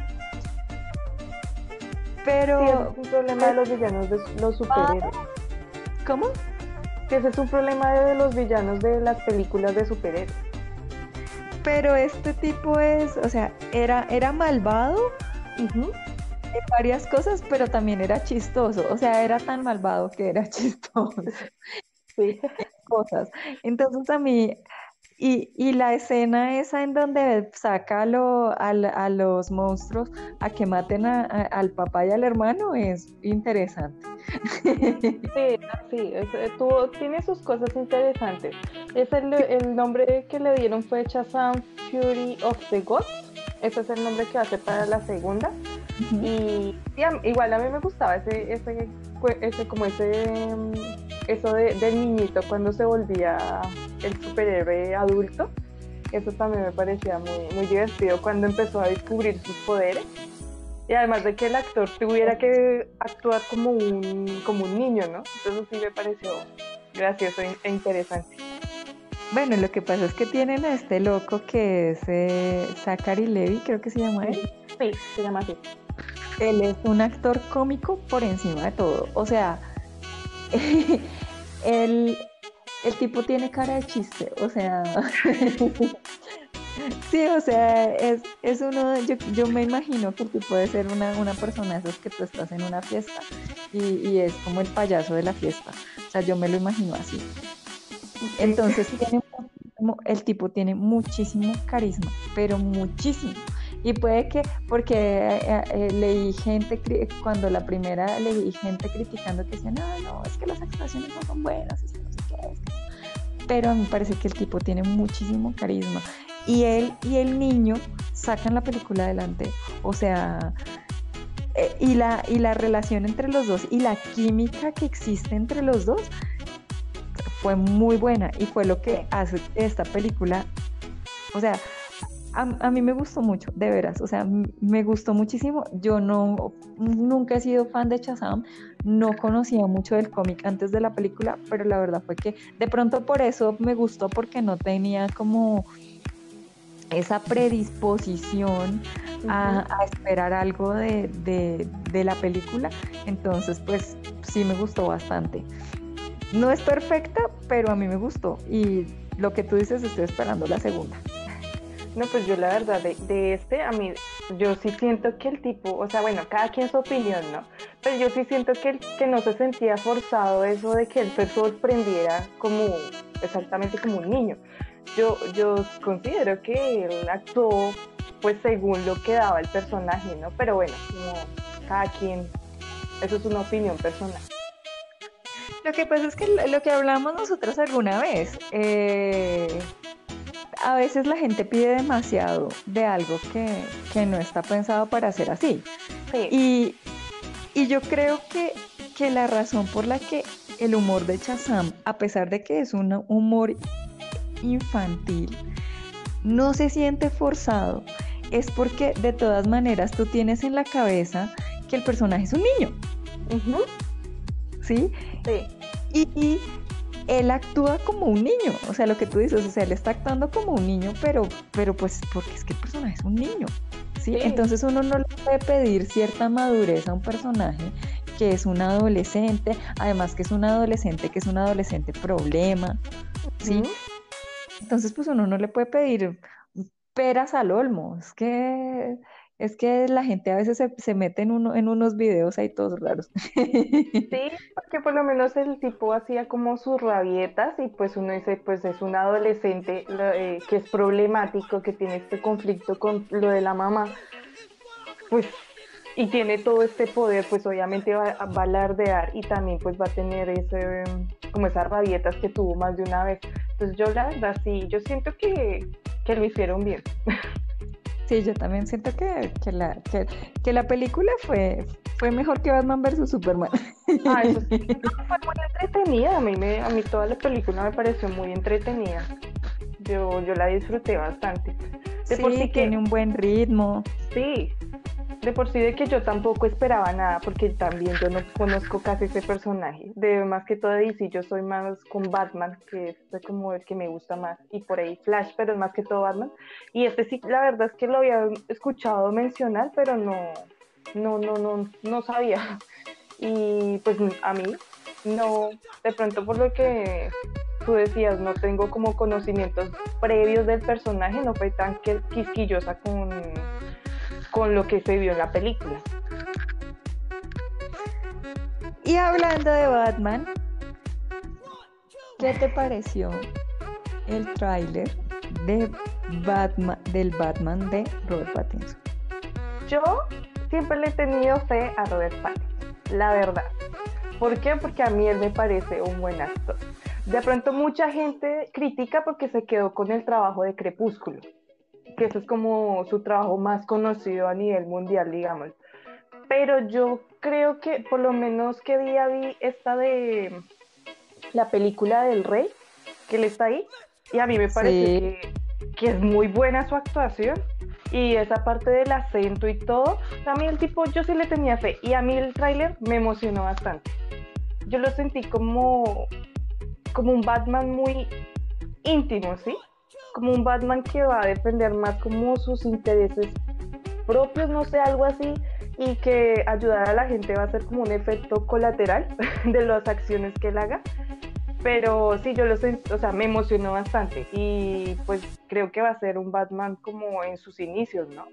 [2.25, 2.93] Pero...
[2.93, 5.17] es un problema de los villanos de los superhéroes.
[6.07, 6.27] ¿Cómo?
[7.09, 10.33] Que ese es un problema de los villanos de las películas de superhéroes.
[11.65, 15.13] Pero este tipo es, o sea, era, era malvado,
[16.71, 18.87] varias cosas, pero también era chistoso.
[18.91, 21.23] O sea, era tan malvado que era chistoso.
[22.15, 22.41] Sí.
[22.85, 23.31] Cosas.
[23.63, 24.57] Entonces a mí,
[25.21, 31.07] y, y, la escena esa en donde saca a, a, los monstruos a que maten
[31.07, 34.07] a, al papá y al hermano es interesante.
[34.63, 35.59] Sí,
[35.91, 36.13] sí,
[36.99, 38.55] tiene sus cosas interesantes.
[38.95, 43.07] Es el, el, nombre que le dieron fue Shazam Fury of the Gods.
[43.63, 45.51] Ese es el nombre que hace para la segunda.
[46.13, 46.77] Y
[47.25, 48.89] igual a mí me gustaba ese, ese,
[49.41, 50.73] ese como ese, mm,
[51.27, 53.37] eso de, del niñito cuando se volvía
[54.03, 55.51] el superhéroe adulto.
[56.13, 60.05] Eso también me parecía muy, muy divertido cuando empezó a descubrir sus poderes.
[60.89, 65.23] Y además de que el actor tuviera que actuar como un, como un niño, ¿no?
[65.37, 66.31] Entonces sí me pareció
[66.95, 68.37] gracioso e interesante.
[69.33, 73.59] Bueno, lo que pasa es que tienen a este loco que es eh, Zachary Levy,
[73.59, 74.51] creo que se llama él.
[74.79, 75.55] Sí, se llama así
[76.41, 79.09] él es un actor cómico por encima de todo.
[79.15, 79.61] O sea,
[81.65, 82.17] el,
[82.85, 84.33] el tipo tiene cara de chiste.
[84.41, 84.83] O sea,
[87.11, 91.13] sí, o sea, es, es uno, yo, yo, me imagino que tú puedes ser una,
[91.19, 93.21] una persona de esas que tú estás en una fiesta
[93.73, 95.73] y, y es como el payaso de la fiesta.
[96.07, 97.21] O sea, yo me lo imagino así.
[98.39, 98.89] Entonces,
[100.05, 103.35] el tipo tiene muchísimo carisma, pero muchísimo.
[103.85, 106.81] Y puede que, porque eh, eh, leí gente,
[107.23, 111.23] cuando la primera leí gente criticando que decía, no, no, es que las actuaciones no
[111.23, 112.59] son buenas, es que no sé qué es.
[113.47, 116.03] Pero me parece que el tipo tiene muchísimo carisma.
[116.47, 117.77] Y él y el niño
[118.13, 119.51] sacan la película adelante.
[119.83, 120.55] O sea,
[121.55, 125.63] eh, y, la, y la relación entre los dos y la química que existe entre
[125.63, 126.03] los dos
[127.43, 130.45] fue muy buena y fue lo que hace esta película,
[131.35, 131.59] o sea,
[132.35, 134.25] a, mí me gustó mucho, de veras, o sea,
[134.61, 135.65] me gustó muchísimo.
[135.73, 138.45] Yo no, nunca he sido fan de Shazam,
[138.85, 142.69] no conocía mucho del cómic antes de la película, pero la verdad fue que de
[142.69, 145.65] pronto por eso me gustó porque no tenía como
[146.91, 148.81] esa predisposición
[149.29, 151.09] a, esperar algo de,
[151.93, 152.71] de, la película,
[153.07, 155.45] entonces pues sí me gustó bastante.
[156.33, 158.87] No es perfecta, pero a mí me gustó y
[159.17, 160.97] lo que tú dices estoy esperando la segunda.
[161.99, 163.93] No, pues yo la verdad, de, este, a mí,
[164.39, 167.43] yo sí siento que el tipo, o sea, bueno, cada quien su opinión, ¿no?
[167.83, 171.27] Pero yo sí siento que, que no se sentía forzado eso de que él se
[171.27, 172.69] sorprendiera como,
[173.21, 174.37] exactamente como un niño.
[174.97, 177.75] Yo, yo considero que él actuó,
[178.21, 180.31] pues, según lo que daba el personaje, ¿no?
[180.37, 181.15] Pero bueno, como
[181.67, 182.31] cada quien,
[183.03, 184.23] eso es una opinión personal.
[185.65, 189.49] Lo que pasa es que lo que hablamos nosotros alguna vez, eh,
[190.65, 195.63] a veces la gente pide demasiado de algo que, no está pensado para ser así.
[196.31, 196.75] Y,
[197.55, 198.53] yo creo que,
[198.97, 200.23] que, la razón por la que
[200.61, 203.57] el humor de Chazam, a pesar de que es un humor
[204.43, 205.37] infantil,
[206.23, 207.83] no se siente forzado,
[208.31, 211.35] es porque de todas maneras tú tienes en la cabeza
[211.69, 212.73] que el personaje es un niño.
[214.63, 214.93] ¿Sí?
[215.25, 216.09] Sí.
[216.15, 216.39] y,
[217.09, 219.91] él actúa como un niño, o sea, lo que tú dices, o sea, él está
[219.93, 223.47] actuando como un niño, pero, pero pues porque es que el personaje es un niño.
[224.01, 224.17] ¿sí?
[224.21, 227.73] Entonces uno no le puede pedir cierta madurez a un personaje
[228.19, 232.79] que es un adolescente, además que es un adolescente que es un adolescente problema,
[233.39, 233.63] ¿sí?
[234.61, 236.21] Entonces pues uno no le puede pedir
[236.95, 238.99] peras al olmo, es que
[239.39, 242.79] es que la gente a veces se, mete en, uno, en unos videos ahí todos
[242.81, 243.11] raros.
[243.35, 243.39] Sí,
[244.55, 248.65] porque por lo menos el tipo hacía como sus rabietas y pues uno dice, pues
[248.65, 253.55] es un adolescente eh, que es problemático, que tiene este conflicto con lo de la
[253.55, 253.87] mamá,
[255.09, 255.27] pues
[255.95, 259.89] y tiene todo este poder, pues obviamente va, a alardear y también pues va a
[259.89, 260.85] tener ese,
[261.33, 263.19] como esas rabietas que tuvo más de una vez.
[263.51, 265.67] Entonces yo la verdad sí, yo siento que,
[266.05, 266.83] que lo hicieron bien.
[268.09, 269.83] Sí, yo también siento que, que la,
[270.43, 271.67] que, la película fue,
[271.99, 273.11] fue mejor que Batman vs.
[273.11, 273.51] Superman.
[274.07, 274.67] Ah, eso sí.
[275.07, 276.17] fue muy entretenida.
[276.17, 279.07] A mí, me, a mí toda la película me pareció muy entretenida.
[279.81, 281.55] Yo, yo la disfruté bastante.
[282.09, 283.85] De sí, por sí tiene un buen ritmo.
[284.15, 284.55] Sí,
[285.29, 289.05] de por sí de que yo tampoco esperaba nada, porque también yo no conozco casi
[289.05, 289.93] ese personaje.
[289.95, 293.75] De más que todo DC, yo soy más con Batman, que es como el que
[293.75, 296.33] me gusta más, y por ahí Flash, pero es más que todo Batman.
[296.73, 300.33] Y este sí, la verdad es que lo había escuchado mencionar, pero no,
[300.95, 302.59] no, no, no, no sabía.
[303.21, 304.45] Y pues a mí,
[305.05, 305.51] no,
[305.83, 307.11] de pronto por lo que
[307.67, 311.81] tú decías, no tengo como conocimientos previos del personaje, no fue tan
[312.15, 313.11] quisquillosa con
[314.31, 315.79] con lo que se vio en la película.
[318.85, 320.27] Y hablando de Batman,
[322.19, 323.11] ¿qué te pareció
[324.07, 324.91] el tráiler
[325.45, 325.71] de
[326.25, 328.79] Batman del Batman de Robert Pattinson?
[329.69, 329.83] Yo
[330.49, 333.45] siempre le he tenido fe a Robert Pattinson, la verdad.
[334.19, 334.57] ¿Por qué?
[334.57, 336.57] Porque a mí él me parece un buen actor.
[337.05, 341.21] De pronto mucha gente critica porque se quedó con el trabajo de Crepúsculo
[341.97, 345.51] que eso es como su trabajo más conocido a nivel mundial, digamos.
[346.29, 350.41] Pero yo creo que por lo menos que día vi esta de
[351.33, 352.49] la película del rey,
[353.09, 353.67] que él está ahí,
[354.13, 355.19] y a mí me parece
[355.77, 357.41] que, es muy buena su actuación
[357.93, 361.57] y esa parte del acento y todo, a mí el tipo yo sí le tenía
[361.57, 363.91] fe y a mí el tráiler me emocionó bastante.
[364.67, 366.07] Yo lo sentí como,
[366.93, 368.07] como un Batman muy
[368.85, 369.57] íntimo, ¿sí?
[370.19, 373.29] Como un Batman que va a defender más como sus intereses
[374.05, 375.33] propios, no sé, algo así,
[375.79, 379.07] y que ayudar a la gente va a ser como un efecto colateral
[379.45, 380.83] de las acciones que él haga.
[381.63, 385.91] Pero sí, yo lo sé, o sea, me emocionó bastante y pues creo que va
[385.91, 388.27] a ser un Batman como en sus inicios, ¿no?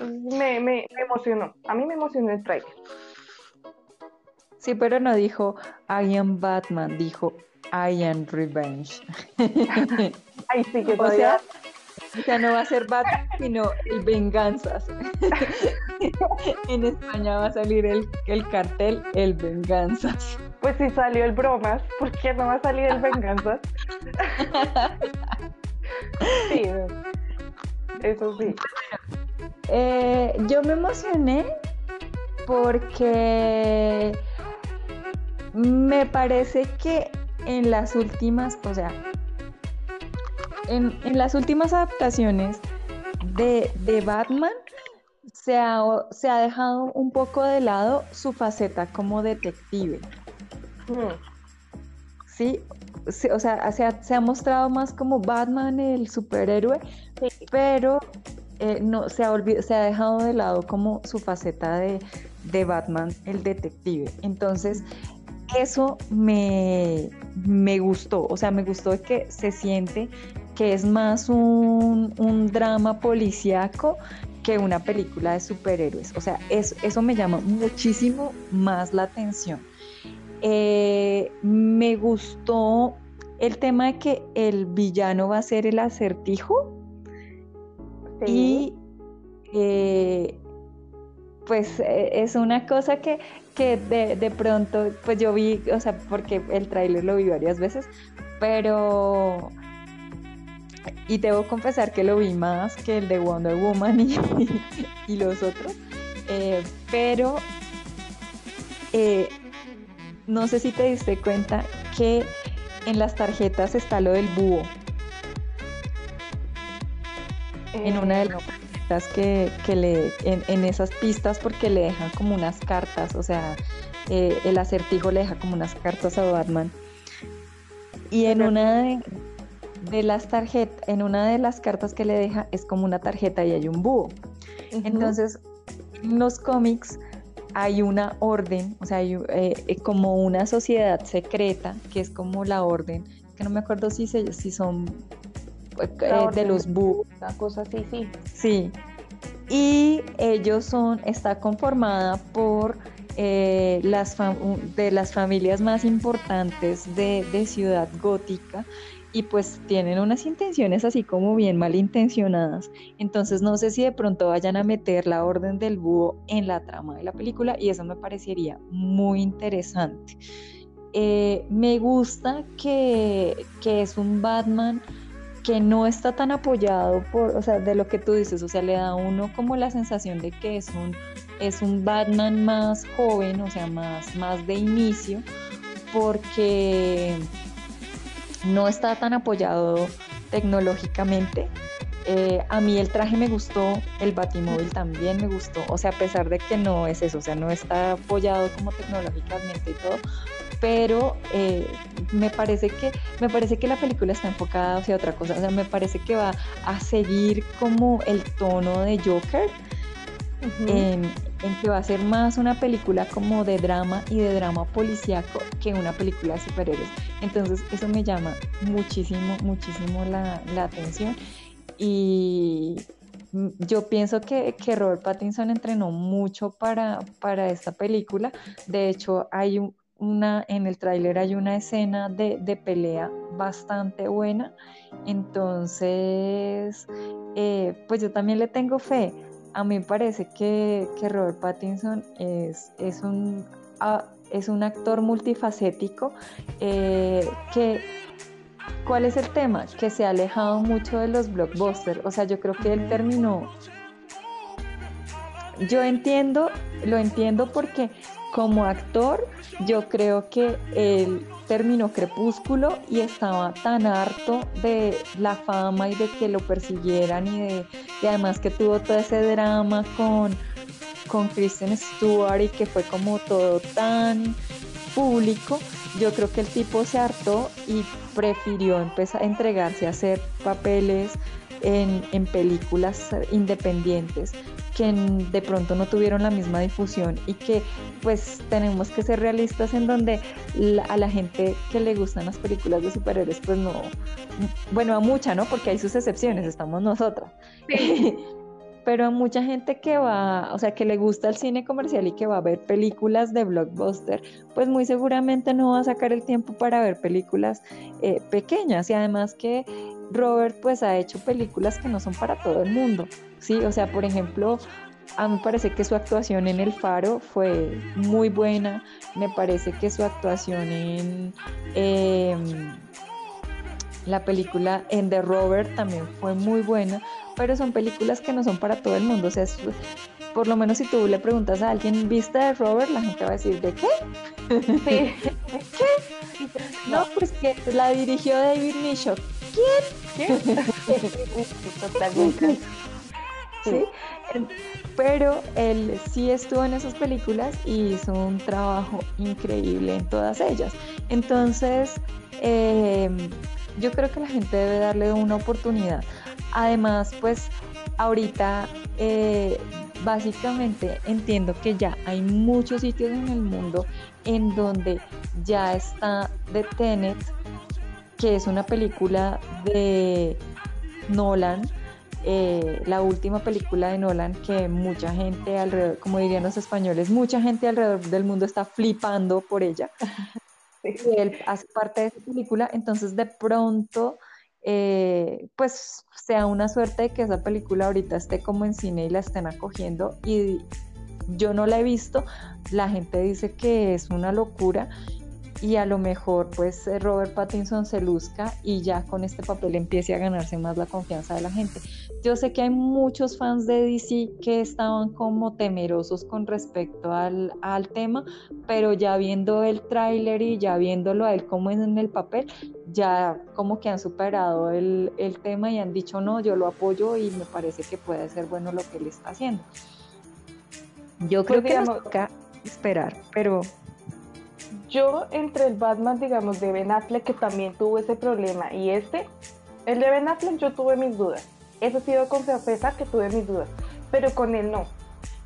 [0.00, 2.72] Me, me, me emocionó, a mí me emocionó el trailer.
[4.56, 5.56] Sí, pero no dijo
[5.90, 7.34] I am Batman, dijo
[7.70, 9.02] I am Revenge.
[10.48, 11.40] Ay, sí, que o sea,
[12.18, 14.86] o sea, no va a ser Batman, sino el Venganzas.
[16.68, 20.38] en España va a salir el, el cartel El Venganzas.
[20.60, 23.60] Pues si salió el Bromas, ¿por qué no va a salir el Venganzas?
[26.48, 26.62] sí,
[28.02, 28.54] eso sí.
[29.68, 31.44] Eh, yo me emocioné
[32.46, 34.16] porque
[35.52, 37.10] me parece que
[37.46, 38.90] en las últimas, o sea,
[40.68, 42.60] en, las últimas adaptaciones
[43.34, 44.52] de, Batman
[45.32, 50.00] se ha, se ha, dejado un poco de lado su faceta como detective.
[50.88, 51.14] Hmm.
[52.26, 52.60] Sí,
[53.32, 56.80] o sea, se ha, mostrado más como Batman el superhéroe,
[57.50, 57.98] pero
[58.58, 61.98] eh, no, se, ha se ha dejado de lado como su faceta de,
[62.44, 64.10] de Batman el detective.
[64.22, 64.82] Entonces,
[65.56, 70.08] eso me, me gustó, o sea, me gustó que se siente
[70.56, 73.98] que es más un, drama policíaco
[74.42, 76.16] que una película de superhéroes.
[76.16, 79.60] O sea, eso me llama muchísimo más la atención.
[80.42, 82.96] Eh, me gustó
[83.38, 86.72] el tema de que el villano va a ser el acertijo.
[88.26, 88.72] Y
[89.52, 90.38] eh,
[91.46, 93.18] pues e, es una cosa que,
[93.56, 97.86] de, de, pronto, pues yo vi, o sea, porque el tráiler lo vi varias veces,
[98.40, 99.50] pero
[101.08, 104.16] y debo confesar que lo vi más que el de Wonder Woman y,
[105.06, 105.74] y los otros.
[106.28, 107.36] Eh, pero
[108.92, 109.28] eh,
[110.26, 111.64] no sé si te diste cuenta
[111.96, 112.24] que
[112.86, 114.62] en las tarjetas está lo del búho.
[117.72, 122.10] En una de las eh, tarjetas que, que le, en, esas pistas porque le dejan
[122.10, 123.54] como unas cartas, o sea,
[124.08, 126.70] el acertijo le deja como unas cartas a Batman.
[128.10, 129.00] Y en una de,
[129.90, 133.44] de las tarjetas, en una de las cartas que le deja es como una tarjeta
[133.44, 134.08] y hay un búho.
[134.70, 135.38] Entonces,
[136.02, 136.98] en los cómics
[137.54, 142.62] hay una orden, o sea, hay eh, como una sociedad secreta, que es como la
[142.62, 143.04] orden,
[143.36, 144.86] que no me acuerdo si, si son
[145.80, 147.06] eh, de los búhos.
[147.18, 148.08] Una cosa así, sí.
[148.34, 148.70] Sí.
[149.48, 152.76] Y ellos son, está conformada por
[153.16, 154.16] eh, las
[154.76, 158.66] de las familias más importantes de, de, Ciudad Gótica
[159.16, 162.70] y pues tienen unas intenciones así como bien malintencionadas.
[162.98, 166.60] Entonces no sé si de pronto vayan a meter la orden del búho en la
[166.66, 170.18] trama de la película y eso me parecería muy interesante.
[170.92, 174.82] Eh, me gusta que, que es un Batman
[175.42, 178.60] que no está tan apoyado por, o sea, de lo que tú dices, o sea,
[178.60, 180.94] le da a uno como la sensación de que es un,
[181.40, 185.22] es un Batman más joven, o sea, más, más de inicio,
[185.94, 187.16] porque
[188.46, 189.88] no está tan apoyado
[190.30, 191.48] tecnológicamente.
[192.08, 195.92] Eh, a mí el traje me gustó, el batimóvil también me gustó, o sea, a
[195.92, 199.98] pesar de que no es eso, o sea, no está apoyado como tecnológicamente y todo,
[200.60, 201.66] pero eh,
[202.12, 205.50] me parece que me parece que la película está enfocada hacia otra cosa, o sea,
[205.50, 206.30] me parece que va
[206.64, 209.50] a seguir como el tono de Joker,
[210.66, 211.02] en,
[211.62, 215.72] que va a ser más una película como de drama y de drama policíaco que
[215.72, 216.88] una película de superhéroes.
[217.22, 221.16] Entonces eso me llama muchísimo, muchísimo la, atención
[221.78, 222.76] y
[223.58, 228.32] yo pienso que, que, Robert Pattinson entrenó mucho para, para esta película.
[228.66, 234.54] De hecho, hay un, una, en el tráiler hay una escena de, pelea bastante buena,
[235.06, 236.86] entonces,
[237.34, 239.12] eh, pues yo también le tengo fe.
[239.56, 243.42] A mí me parece que, Robert Pattinson es, es, un,
[244.30, 246.12] es un actor multifacético
[246.60, 247.80] eh, que
[248.86, 249.64] ¿Cuál es el tema?
[249.78, 252.04] Que se ha alejado mucho de los blockbusters.
[252.04, 253.50] O sea, yo creo que él terminó.
[255.60, 256.50] Yo entiendo,
[256.84, 257.90] lo entiendo porque
[258.32, 259.26] como actor,
[259.66, 266.08] yo creo que él terminó Crepúsculo y estaba tan harto de la fama y de
[266.18, 267.66] que lo persiguieran y, de,
[268.02, 270.36] además que tuvo todo ese drama con,
[271.08, 274.34] con Kristen Stewart y que fue como todo tan
[274.94, 275.58] público,
[275.98, 277.84] yo creo que el tipo se hartó y
[278.14, 281.12] prefirió empezar a entregarse a hacer papeles
[281.62, 284.32] en, en películas independientes
[284.76, 287.62] que de pronto no tuvieron la misma difusión y que
[288.02, 290.20] pues tenemos que ser realistas en donde
[290.88, 293.72] a la gente que le gustan las películas de superhéroes pues no,
[294.72, 295.46] bueno a mucha, ¿no?
[295.46, 297.32] Porque hay sus excepciones, estamos nosotras.
[298.86, 302.12] Pero a mucha gente que va, o sea, que le gusta el cine comercial y
[302.12, 304.22] que va a ver películas de blockbuster,
[304.54, 307.64] pues muy seguramente no va a sacar el tiempo para ver películas
[308.00, 309.64] eh, pequeñas y además que
[310.12, 313.08] Robert pues ha hecho películas que no son para todo el mundo.
[313.40, 313.56] ¿sí?
[313.56, 314.60] O sea, por ejemplo,
[315.16, 318.84] a mí me parece que su actuación en El Faro fue muy buena,
[319.16, 321.32] me parece que su actuación en
[321.74, 322.85] em,
[324.06, 327.02] la película en The Robert también fue muy buena,
[327.36, 329.44] pero son películas que no son para todo el mundo, o sea,
[330.34, 332.90] por lo menos si tú le preguntas a alguien, ¿viste de Robert?
[332.90, 333.88] La gente va a decir, ¿de qué?
[334.48, 334.72] Sí.
[334.84, 335.90] ¿De qué?
[336.88, 339.14] No, pues que la dirigió David Misho.
[339.54, 340.38] ¿Quién?
[340.44, 340.66] ¿Quién?
[341.80, 342.58] Totalmente.
[343.64, 343.84] ¿sí?
[344.96, 350.72] Pero él sí estuvo en esas películas y hizo un trabajo increíble en todas ellas.
[351.08, 351.94] Entonces,
[352.40, 353.16] em,
[353.78, 356.02] yo creo que la gente debe darle una oportunidad.
[356.52, 357.48] Además, pues
[357.98, 358.68] ahorita
[358.98, 359.58] eh,
[360.04, 363.86] básicamente entiendo que ya hay muchos sitios en el mundo
[364.24, 365.00] en donde
[365.44, 367.16] ya está The Tenet,
[368.16, 370.36] que es una película de
[371.08, 371.62] Nolan,
[372.24, 377.40] eh, la última película de Nolan que mucha gente alrededor, como dirían los españoles, mucha
[377.40, 379.90] gente alrededor del mundo está flipando por ella.
[381.16, 384.18] Él hace parte de esa película, entonces de pronto,
[384.62, 389.10] eh, pues sea una suerte de que esa película ahorita esté como en cine y
[389.10, 390.60] la estén acogiendo y
[391.28, 392.24] yo no la he visto,
[392.70, 394.88] la gente dice que es una locura
[395.60, 400.14] y a lo mejor pues Robert Pattinson se luzca y ya con este papel empiece
[400.14, 401.80] a ganarse más la confianza de la gente.
[402.22, 407.52] Yo sé que hay muchos fans de DC que estaban como temerosos con respecto al,
[407.62, 408.24] al tema,
[408.66, 412.50] pero ya viendo el tráiler y ya viéndolo a él como en el papel,
[412.92, 417.16] ya como que han superado el, el tema y han dicho no, yo lo apoyo
[417.16, 419.62] y me parece que puede ser bueno lo que él está haciendo.
[421.28, 422.30] Yo creo pues que nos toca
[422.64, 423.62] esperar, pero
[424.88, 429.26] yo entre el Batman, digamos, de Ben Affleck, que también tuvo ese problema, y este,
[429.84, 431.48] El de Ben Affleck yo tuve mis dudas.
[431.80, 433.68] Eso sí debo confesar que tuve mis dudas.
[434.10, 434.86] Pero con él no.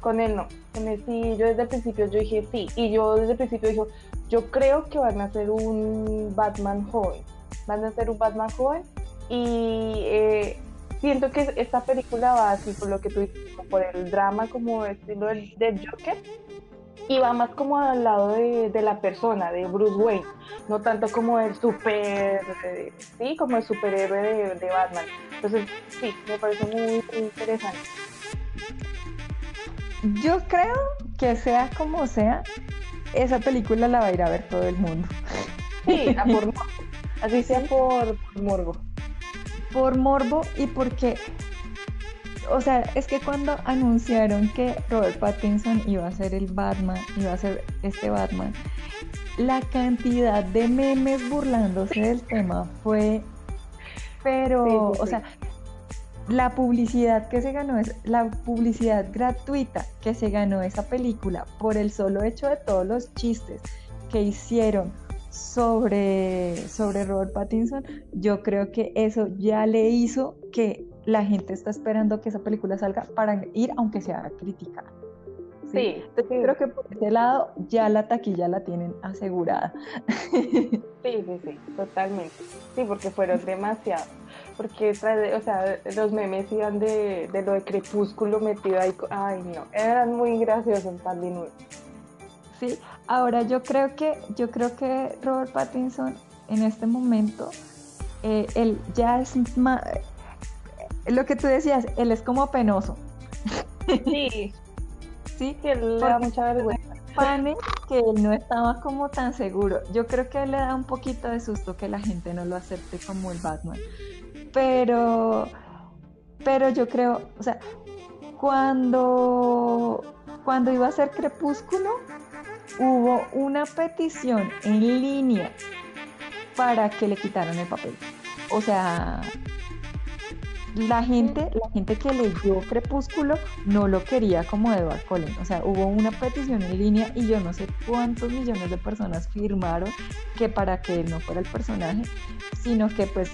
[0.00, 0.46] Con él no.
[0.74, 2.68] Con él sí, yo desde el principio yo dije sí.
[2.76, 3.82] Y yo desde el principio dije,
[4.28, 7.22] yo creo que van a hacer un Batman joven.
[7.66, 8.82] Van a hacer un Batman joven.
[9.28, 10.58] Y eh,
[11.00, 14.84] siento que esta película va así por lo que tú dices, por el drama como
[14.84, 16.16] estilo del, del Joker
[17.08, 20.26] y va más como al lado de, de, la persona, de Bruce Wayne,
[20.68, 25.04] no tanto como el super, eh, sí, como el superhéroe de, de, Batman.
[25.34, 27.78] Entonces, sí, me parece muy, muy, interesante.
[30.22, 30.76] Yo creo
[31.18, 32.42] que sea como sea,
[33.14, 35.08] esa película la va a ir a ver todo el mundo.
[35.84, 36.62] Sí, a por morbo.
[37.22, 38.76] Así sea por, por morbo.
[39.72, 41.16] Por morbo y porque
[42.50, 47.32] o sea, es que cuando anunciaron que Robert Pattinson iba a ser el Batman, iba
[47.32, 48.52] a ser este Batman,
[49.38, 53.22] la cantidad de memes burlándose del tema fue,
[54.22, 55.00] pero, sí, sí, sí.
[55.02, 55.22] o sea,
[56.28, 61.76] la publicidad que se ganó es la publicidad gratuita que se ganó esa película por
[61.76, 63.60] el solo hecho de todos los chistes
[64.10, 64.92] que hicieron
[65.30, 71.70] sobre, sobre Robert Pattinson, yo creo que eso ya le hizo que la gente está
[71.70, 74.84] esperando que esa película salga para ir, aunque sea a criticar.
[75.72, 79.72] Sí, sí, creo que por ese lado ya la taquilla la tienen asegurada.
[81.02, 82.34] Sí, sí, sí, totalmente.
[82.74, 84.06] Sí, porque fueron demasiados.
[84.58, 88.92] Porque, o sea, los memes iban de, de lo de Crepúsculo metido ahí.
[89.08, 91.38] Ay, no, eran muy graciosos también.
[92.58, 96.14] Sí, ahora yo creo que, yo creo que Robert Pattinson
[96.50, 97.48] en este momento,
[98.22, 99.80] eh, él ya es más,
[101.06, 102.96] lo que tú decías, él es como penoso.
[104.04, 104.52] Sí.
[105.38, 106.94] sí, que le da mucha vergüenza.
[107.14, 107.56] Pane
[107.88, 109.80] que él no estaba como tan seguro.
[109.92, 112.98] Yo creo que le da un poquito de susto que la gente no lo acepte
[113.04, 113.78] como el Batman.
[114.52, 115.48] Pero,
[116.44, 117.58] pero yo creo, o sea,
[118.38, 120.02] cuando,
[120.44, 121.90] cuando iba a ser Crepúsculo,
[122.78, 125.52] hubo una petición en línea
[126.56, 127.96] para que le quitaran el papel.
[128.50, 129.20] O sea,
[130.74, 135.36] la gente, la gente que leyó Crepúsculo no lo quería como Edward Cullen.
[135.38, 139.28] O sea, hubo una petición en línea y yo no sé cuántos millones de personas
[139.28, 139.90] firmaron
[140.36, 142.02] que para que él no fuera el personaje,
[142.62, 143.32] sino que pues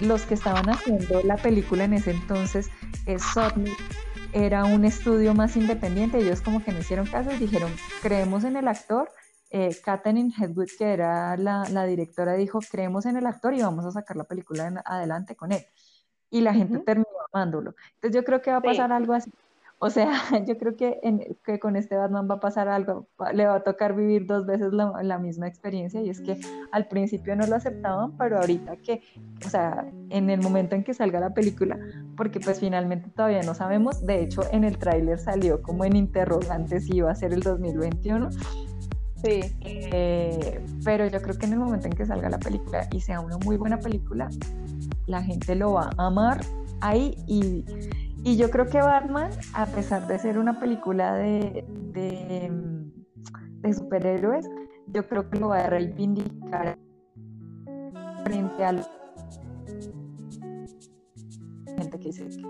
[0.00, 2.68] los que estaban haciendo la película en ese entonces,
[3.06, 3.22] es
[4.32, 6.18] era un estudio más independiente.
[6.18, 7.72] Ellos como que no hicieron caso y dijeron,
[8.02, 9.08] creemos en el actor.
[9.48, 13.86] Eh, Katherine Hedwig, que era la, la directora, dijo, creemos en el actor y vamos
[13.86, 15.64] a sacar la película en, adelante con él
[16.30, 16.84] y la gente uh -huh.
[16.84, 17.74] terminó amándolo.
[17.94, 18.94] Entonces yo creo que va a pasar sí.
[18.94, 19.32] algo así.
[19.78, 20.10] O sea,
[20.46, 23.60] yo creo que, en, que, con este Batman va a pasar algo, le va a
[23.60, 26.38] tocar vivir dos veces la, la, misma experiencia y es que
[26.72, 29.02] al principio no lo aceptaban, pero ahorita que,
[29.44, 31.78] o sea, en el momento en que salga la película,
[32.16, 36.80] porque pues finalmente todavía no sabemos, de hecho en el tráiler salió como en interrogante
[36.80, 38.30] si iba a ser el 2021.
[39.26, 39.40] Sí.
[39.62, 43.18] Eh, pero yo creo que en el momento en que salga la película y sea
[43.18, 44.30] una muy buena película,
[45.06, 46.42] la gente lo va a amar
[46.80, 47.64] ahí y,
[48.22, 52.52] y yo creo que Batman, a pesar de ser una película de, de,
[53.74, 54.48] superhéroes,
[54.86, 56.78] yo creo que lo va a reivindicar
[58.22, 58.88] frente a la
[61.78, 62.42] gente que dice que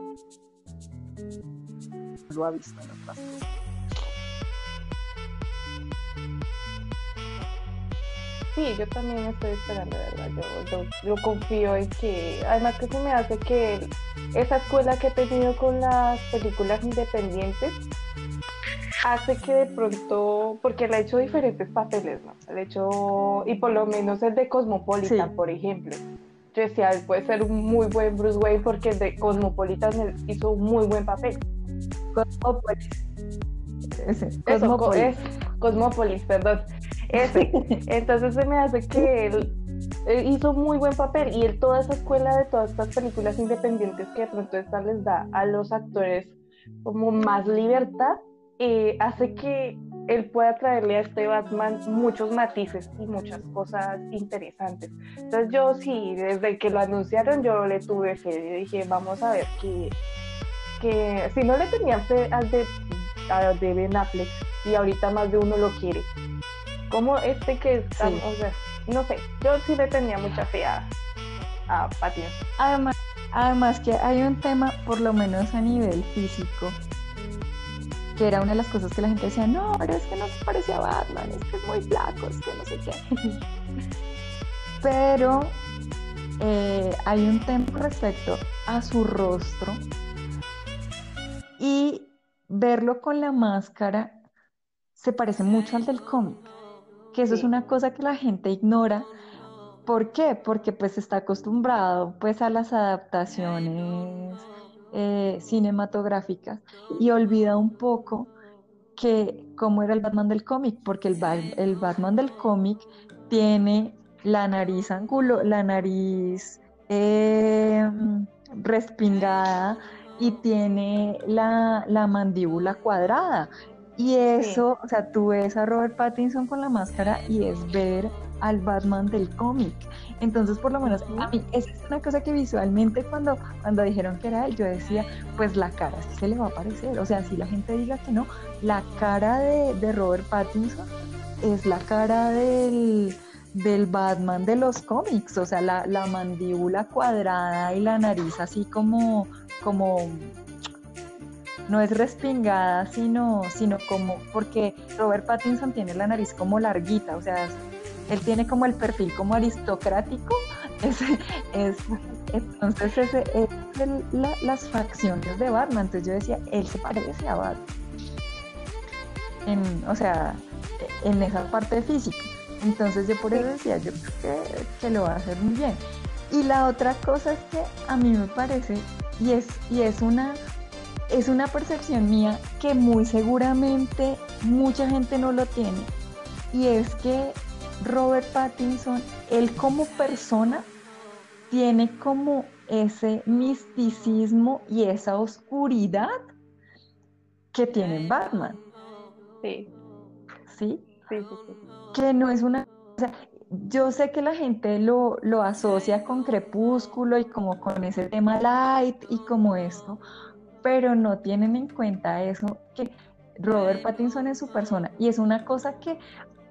[2.34, 3.24] lo ha visto en otras cosas.
[8.56, 10.30] Sí, yo también estoy esperando, ¿verdad?
[10.34, 13.86] Yo, yo, yo, confío en que, además que se me hace que
[14.34, 17.70] esa escuela que he tenido con las películas independientes
[19.04, 22.32] hace que de pronto, porque le ha hecho diferentes papeles, ¿no?
[22.54, 25.34] Le ha hecho, y por lo menos el de Cosmopolitan, sí.
[25.36, 25.94] por ejemplo.
[26.54, 30.52] Yo decía, él puede ser un muy buen Bruce Wayne porque el de Cosmopolitan hizo
[30.52, 31.38] un muy buen papel.
[32.14, 32.88] Cosmopolis.
[34.46, 35.02] Cosmopolis.
[35.02, 35.26] Eso, es,
[35.58, 36.62] Cosmopolis, perdón.
[37.08, 37.50] Ese.
[37.86, 39.52] Entonces se me hace que él,
[40.06, 44.08] él, hizo muy buen papel y él toda esa escuela de todas estas películas independientes
[44.14, 46.28] que de pronto esta les da a los actores
[46.82, 48.16] como más libertad,
[48.58, 49.78] eh, hace que
[50.08, 54.90] él pueda traerle a este Batman muchos matices y muchas cosas interesantes.
[55.16, 59.32] Entonces yo sí, desde que lo anunciaron yo le tuve fe, yo dije vamos a
[59.32, 59.90] ver que,
[60.80, 62.64] que si no le tenía fe al de,
[63.30, 64.28] al de Ben Affleck
[64.64, 66.00] y ahorita más de uno lo quiere,
[66.90, 68.20] como este que está, sí.
[68.24, 68.52] o sea,
[68.86, 70.88] no sé, yo sí le tenía mucha fe a,
[71.68, 72.32] a Pattinson.
[72.58, 72.96] Además,
[73.32, 76.70] además que hay un tema, por lo menos a nivel físico,
[78.16, 80.26] que era una de las cosas que la gente decía, no, pero es que no
[80.26, 83.40] se parece a Batman, es que es muy flaco, es que no sé qué.
[84.82, 85.40] pero
[86.40, 89.72] eh, hay un tema respecto a su rostro
[91.58, 92.06] y
[92.48, 94.22] verlo con la máscara
[94.92, 96.38] se parece mucho al del cómic,
[97.16, 99.02] que eso es una cosa que la gente ignora.
[99.86, 100.34] ¿Por qué?
[100.34, 104.38] Porque pues está acostumbrado pues a las adaptaciones
[104.92, 106.60] eh, cinematográficas
[107.00, 108.28] y olvida un poco
[108.96, 111.18] que cómo era el Batman del cómic, porque el,
[111.56, 112.80] el Batman del cómic
[113.28, 116.60] tiene la nariz angulo, la nariz
[116.90, 117.90] eh,
[118.62, 119.78] respingada
[120.18, 123.48] y tiene la, la mandíbula cuadrada.
[123.96, 128.08] Y eso, o sea, tú ves a Robert Pattinson con la máscara y es ver
[128.40, 129.74] al Batman del cómic.
[130.20, 134.18] Entonces, por lo menos, a mí, esa es una cosa que visualmente cuando, cuando dijeron
[134.18, 135.04] que era él, yo decía,
[135.36, 136.98] pues la cara sí se le va a parecer.
[136.98, 138.26] O sea, si la gente diga que no,
[138.62, 140.86] la cara de, de Robert Pattinson
[141.42, 143.16] es la cara del,
[143.54, 145.38] del Batman de los cómics.
[145.38, 149.26] O sea, la, la mandíbula cuadrada y la nariz así como,
[149.62, 149.98] como
[151.68, 157.22] no es respingada, sino, sino como, porque Robert Pattinson tiene la nariz como larguita, o
[157.22, 157.48] sea,
[158.10, 160.34] él tiene como el perfil como aristocrático,
[161.52, 161.76] es,
[162.32, 167.66] entonces ese es las facciones de Batman, entonces yo decía, él se parece a Batman,
[169.46, 170.34] en, o sea,
[171.04, 172.16] en esa parte física,
[172.62, 175.74] entonces yo por eso decía, yo creo que, que lo va a hacer muy bien.
[176.32, 178.76] Y la otra cosa es que a mí me parece,
[179.20, 180.34] y es, y es una
[181.10, 185.78] es una percepción mía que muy seguramente mucha gente no lo tiene.
[186.52, 187.32] Y es que
[187.84, 190.64] Robert Pattinson, él como persona,
[191.50, 196.08] tiene como ese misticismo y esa oscuridad
[197.52, 198.58] que tiene Batman.
[199.42, 199.72] Sí.
[200.58, 200.84] ¿Sí?
[201.08, 201.52] Sí, sí, sí.
[201.94, 202.66] Que no es una...
[202.96, 203.12] O sea,
[203.68, 208.40] yo sé que la gente lo, lo asocia con Crepúsculo y como con ese tema
[208.40, 210.00] light y como esto,
[210.66, 212.90] pero no tienen en cuenta eso, que
[213.38, 215.96] Robert Pattinson es su persona y es una cosa que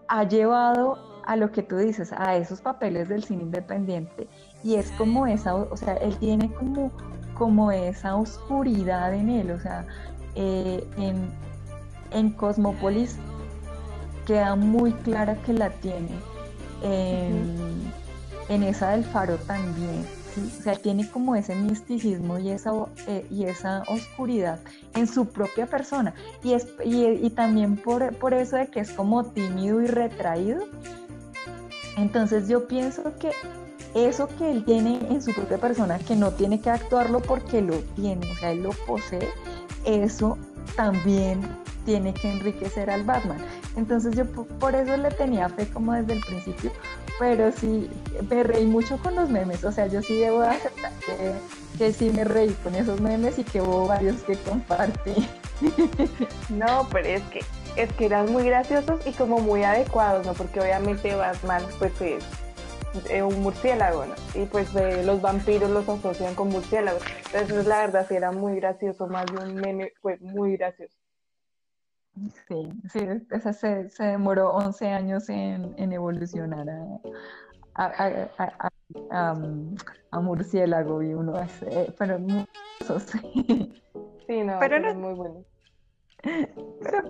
[0.08, 4.30] ha llevado a lo que tú dices, a esos papeles del cine independiente
[4.64, 6.94] y es como esa, o sea, él tiene como,
[7.34, 9.86] como esa oscuridad en él, o sea,
[10.36, 11.30] eh, en,
[12.12, 13.18] en Cosmopolis
[14.26, 16.18] queda muy clara que la tiene,
[16.84, 17.92] en,
[18.48, 20.06] en esa del faro también
[20.38, 22.72] o sea, tiene como ese misticismo y esa,
[23.08, 24.60] eh, y esa oscuridad
[24.94, 26.14] en su propia persona.
[26.44, 30.64] Y, es, y, también por, por, eso de que es como tímido y retraído.
[31.98, 33.32] Entonces yo pienso que
[33.94, 37.78] eso que él tiene en su propia persona, que no tiene que actuarlo porque lo
[37.96, 39.30] tiene, o sea, él lo posee,
[39.86, 40.38] eso
[40.76, 41.42] también
[41.86, 43.38] tiene que enriquecer al Batman.
[43.78, 46.72] Entonces yo por eso le tenía fe como desde el principio,
[47.20, 47.90] pero sí,
[48.30, 50.92] me reí mucho con los memes, o sea, yo sí debo aceptar
[51.78, 55.28] que, sí me reí con esos memes y que hubo varios que compartí.
[56.50, 57.40] No, pero es que,
[57.78, 60.34] es que eran muy graciosos y como muy adecuados, ¿no?
[60.34, 64.16] Porque obviamente Batman pues es un murciélago, ¿no?
[64.34, 67.02] Y pues los vampiros los asocian con murciélagos.
[67.34, 71.05] Entonces la verdad sí era muy gracioso, más de un meme fue muy gracioso.
[72.48, 73.00] Sí, sí,
[73.32, 78.72] esa se, se, demoró 11 años en, en evolucionar a, a,
[79.10, 79.34] a,
[80.12, 82.46] a, murciélago y uno hace, pero muy
[84.28, 85.46] Sí, no, pero no, es muy bueno.
[86.24, 87.04] Pero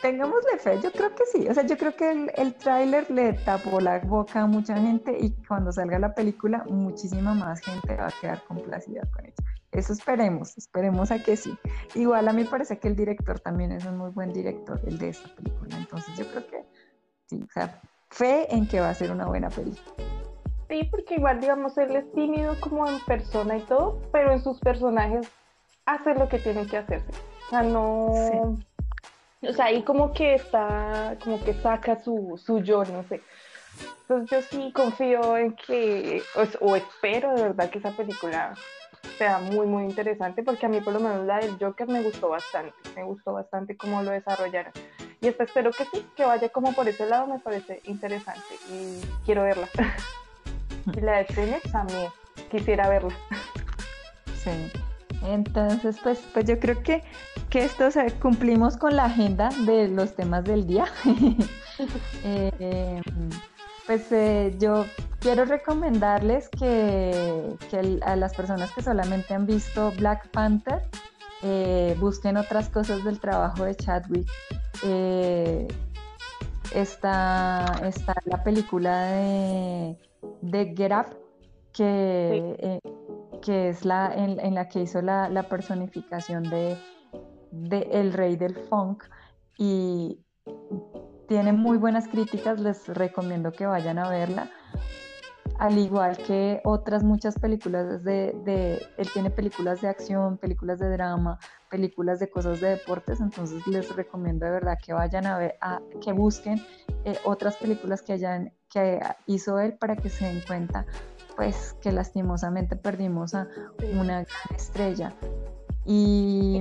[0.00, 3.32] tengámosle fe, yo creo que sí, o sea, yo creo que el, el tráiler le
[3.32, 8.06] tapó la boca a mucha gente y cuando salga la película muchísima más gente va
[8.06, 9.51] a quedar complacida con ella.
[9.72, 11.56] Eso esperemos, esperemos a que sí.
[11.94, 15.08] Igual a mí parece que el director también es un muy buen director, el de
[15.08, 15.76] esta película.
[15.78, 16.64] Entonces yo creo que
[17.26, 19.96] sí, o sea, fe en que va a ser una buena película.
[20.68, 24.60] Sí, porque igual, digamos, él es tímido como en persona y todo, pero en sus
[24.60, 25.26] personajes
[25.86, 27.10] hace lo que tiene que hacerse.
[27.46, 28.58] O sea, no...
[29.44, 33.22] O sea, ahí como que está, como que saca su, su yo, no sé.
[34.02, 38.54] Entonces yo sí confío en que, o, o espero de verdad que esa película
[39.18, 42.28] sea muy, muy interesante porque a mí por lo menos la del Joker me gustó
[42.28, 44.72] bastante, me gustó bastante cómo lo desarrollaron.
[45.20, 49.00] Y esta espero que sí, que vaya como por ese lado, me parece interesante y
[49.24, 49.68] quiero verla.
[50.96, 52.08] y la de Phoenix también,
[52.50, 53.14] quisiera verla.
[54.42, 54.50] Sí.
[55.24, 57.04] Entonces, pues, pues yo creo que,
[57.48, 57.88] que esto
[58.20, 60.86] cumplimos con la agenda de los temas del día.
[62.24, 63.00] eh,
[63.86, 64.84] pues eh, yo
[65.20, 67.56] quiero recomendarles que,
[68.02, 70.82] a las personas que solamente han visto Black Panther
[71.42, 74.28] eh, busquen otras cosas del trabajo de Chadwick.
[74.84, 75.66] Eh,
[76.74, 79.98] está, está la película de,
[80.40, 81.16] de Get Up,
[81.72, 82.80] que, eh,
[83.40, 86.78] que es la en, la que hizo la, personificación de,
[87.50, 89.04] de, el rey del funk
[89.58, 90.20] y
[91.28, 94.50] tiene muy buenas críticas, les recomiendo que vayan a verla
[95.62, 100.90] al igual que otras muchas películas de, de, él tiene películas de acción, películas de
[100.90, 101.38] drama,
[101.70, 105.80] películas de cosas de deportes, entonces les recomiendo de verdad que vayan a ver, a,
[106.00, 106.60] que busquen
[107.04, 110.84] eh, otras películas que hayan, que hizo él para que se den cuenta
[111.36, 113.46] pues que lastimosamente perdimos a
[113.94, 115.12] una gran estrella.
[115.86, 116.60] Y,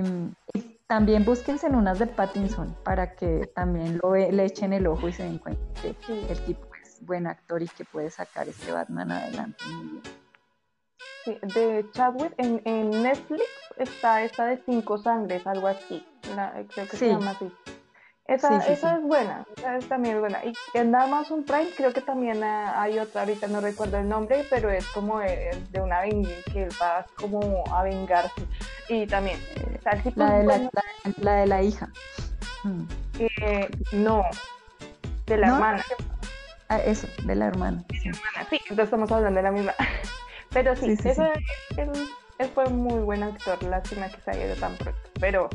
[0.91, 5.13] también búsquense en unas de Pattinson para que también lo, le echen el ojo y
[5.13, 5.95] se den cuenta que
[6.29, 6.67] el tipo
[6.99, 10.03] buen actor y que puede sacar este Batman adelante muy bien.
[11.23, 13.45] Sí, de Chadwick en, en, Netflix
[13.77, 16.05] está esa de Cinco Sangres, algo así,
[16.75, 17.49] creo que se llama así.
[18.31, 20.39] Esa, esa es buena, esa es también buena.
[20.45, 24.69] Y en Amazon Prime creo que también hay otra, ahorita no recuerdo el nombre, pero
[24.69, 28.41] es como de, una venganza que va como a vengarse.
[28.87, 29.37] Y también,
[30.15, 30.69] la, de la,
[31.17, 31.89] la, de la hija.
[32.63, 32.83] Mm.
[33.19, 34.23] Eh, no,
[35.25, 35.83] de la hermana.
[36.69, 37.83] Ah, eso, de la hermana.
[38.01, 38.09] Sí.
[38.69, 39.75] entonces estamos hablando de la misma.
[40.51, 41.23] Pero sí, eso
[42.41, 44.99] él, fue muy buen actor, lástima que se haya ido tan pronto.
[45.19, 45.49] Pero,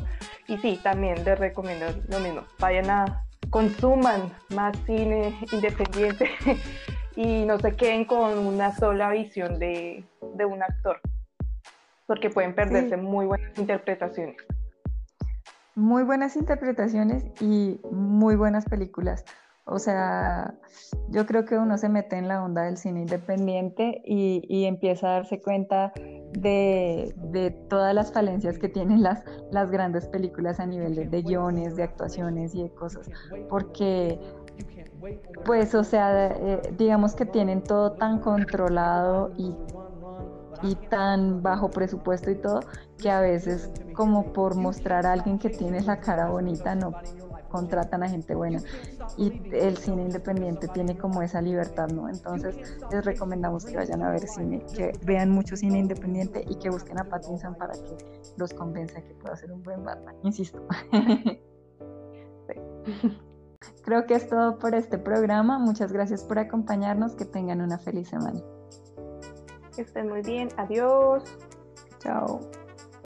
[0.47, 2.41] y sí, también les recomiendo lo mismo.
[2.59, 6.29] Vayan a, consuman más cine independiente
[7.15, 10.99] y no se queden con una sola visión de, de un actor,
[12.05, 14.37] porque pueden perderse muy buenas interpretaciones.
[15.75, 19.23] Muy buenas interpretaciones y muy buenas películas.
[19.69, 20.53] O sea,
[21.09, 25.11] yo creo que uno se mete en la onda del cine independiente y, empieza a
[25.11, 25.91] darse cuenta
[26.33, 31.83] de, todas las falencias que tienen las, las grandes películas a nivel de, guiones, de
[31.83, 33.09] actuaciones y de cosas.
[33.49, 34.19] Porque,
[35.45, 39.53] pues, o sea, eh, digamos que tienen todo tan controlado y
[40.63, 42.61] y tan bajo presupuesto y todo,
[42.97, 46.93] que a veces como por mostrar a alguien que tiene la cara bonita, no,
[47.47, 48.61] contratan a gente buena
[49.17, 52.09] y el cine independiente tiene como esa libertad, ¿no?
[52.09, 52.55] Entonces
[52.91, 56.99] les recomendamos que vayan a ver cine, que vean mucho cine independiente y que busquen
[56.99, 57.97] a Pattinson para que
[58.37, 60.61] los convenza que pueda ser un buen Batman, insisto.
[63.83, 65.59] Creo que es todo por este programa.
[65.59, 67.15] Muchas gracias por acompañarnos.
[67.15, 68.41] Que tengan una feliz semana.
[69.75, 70.49] Que estén muy bien.
[70.57, 71.23] Adiós.
[71.99, 72.39] Chao.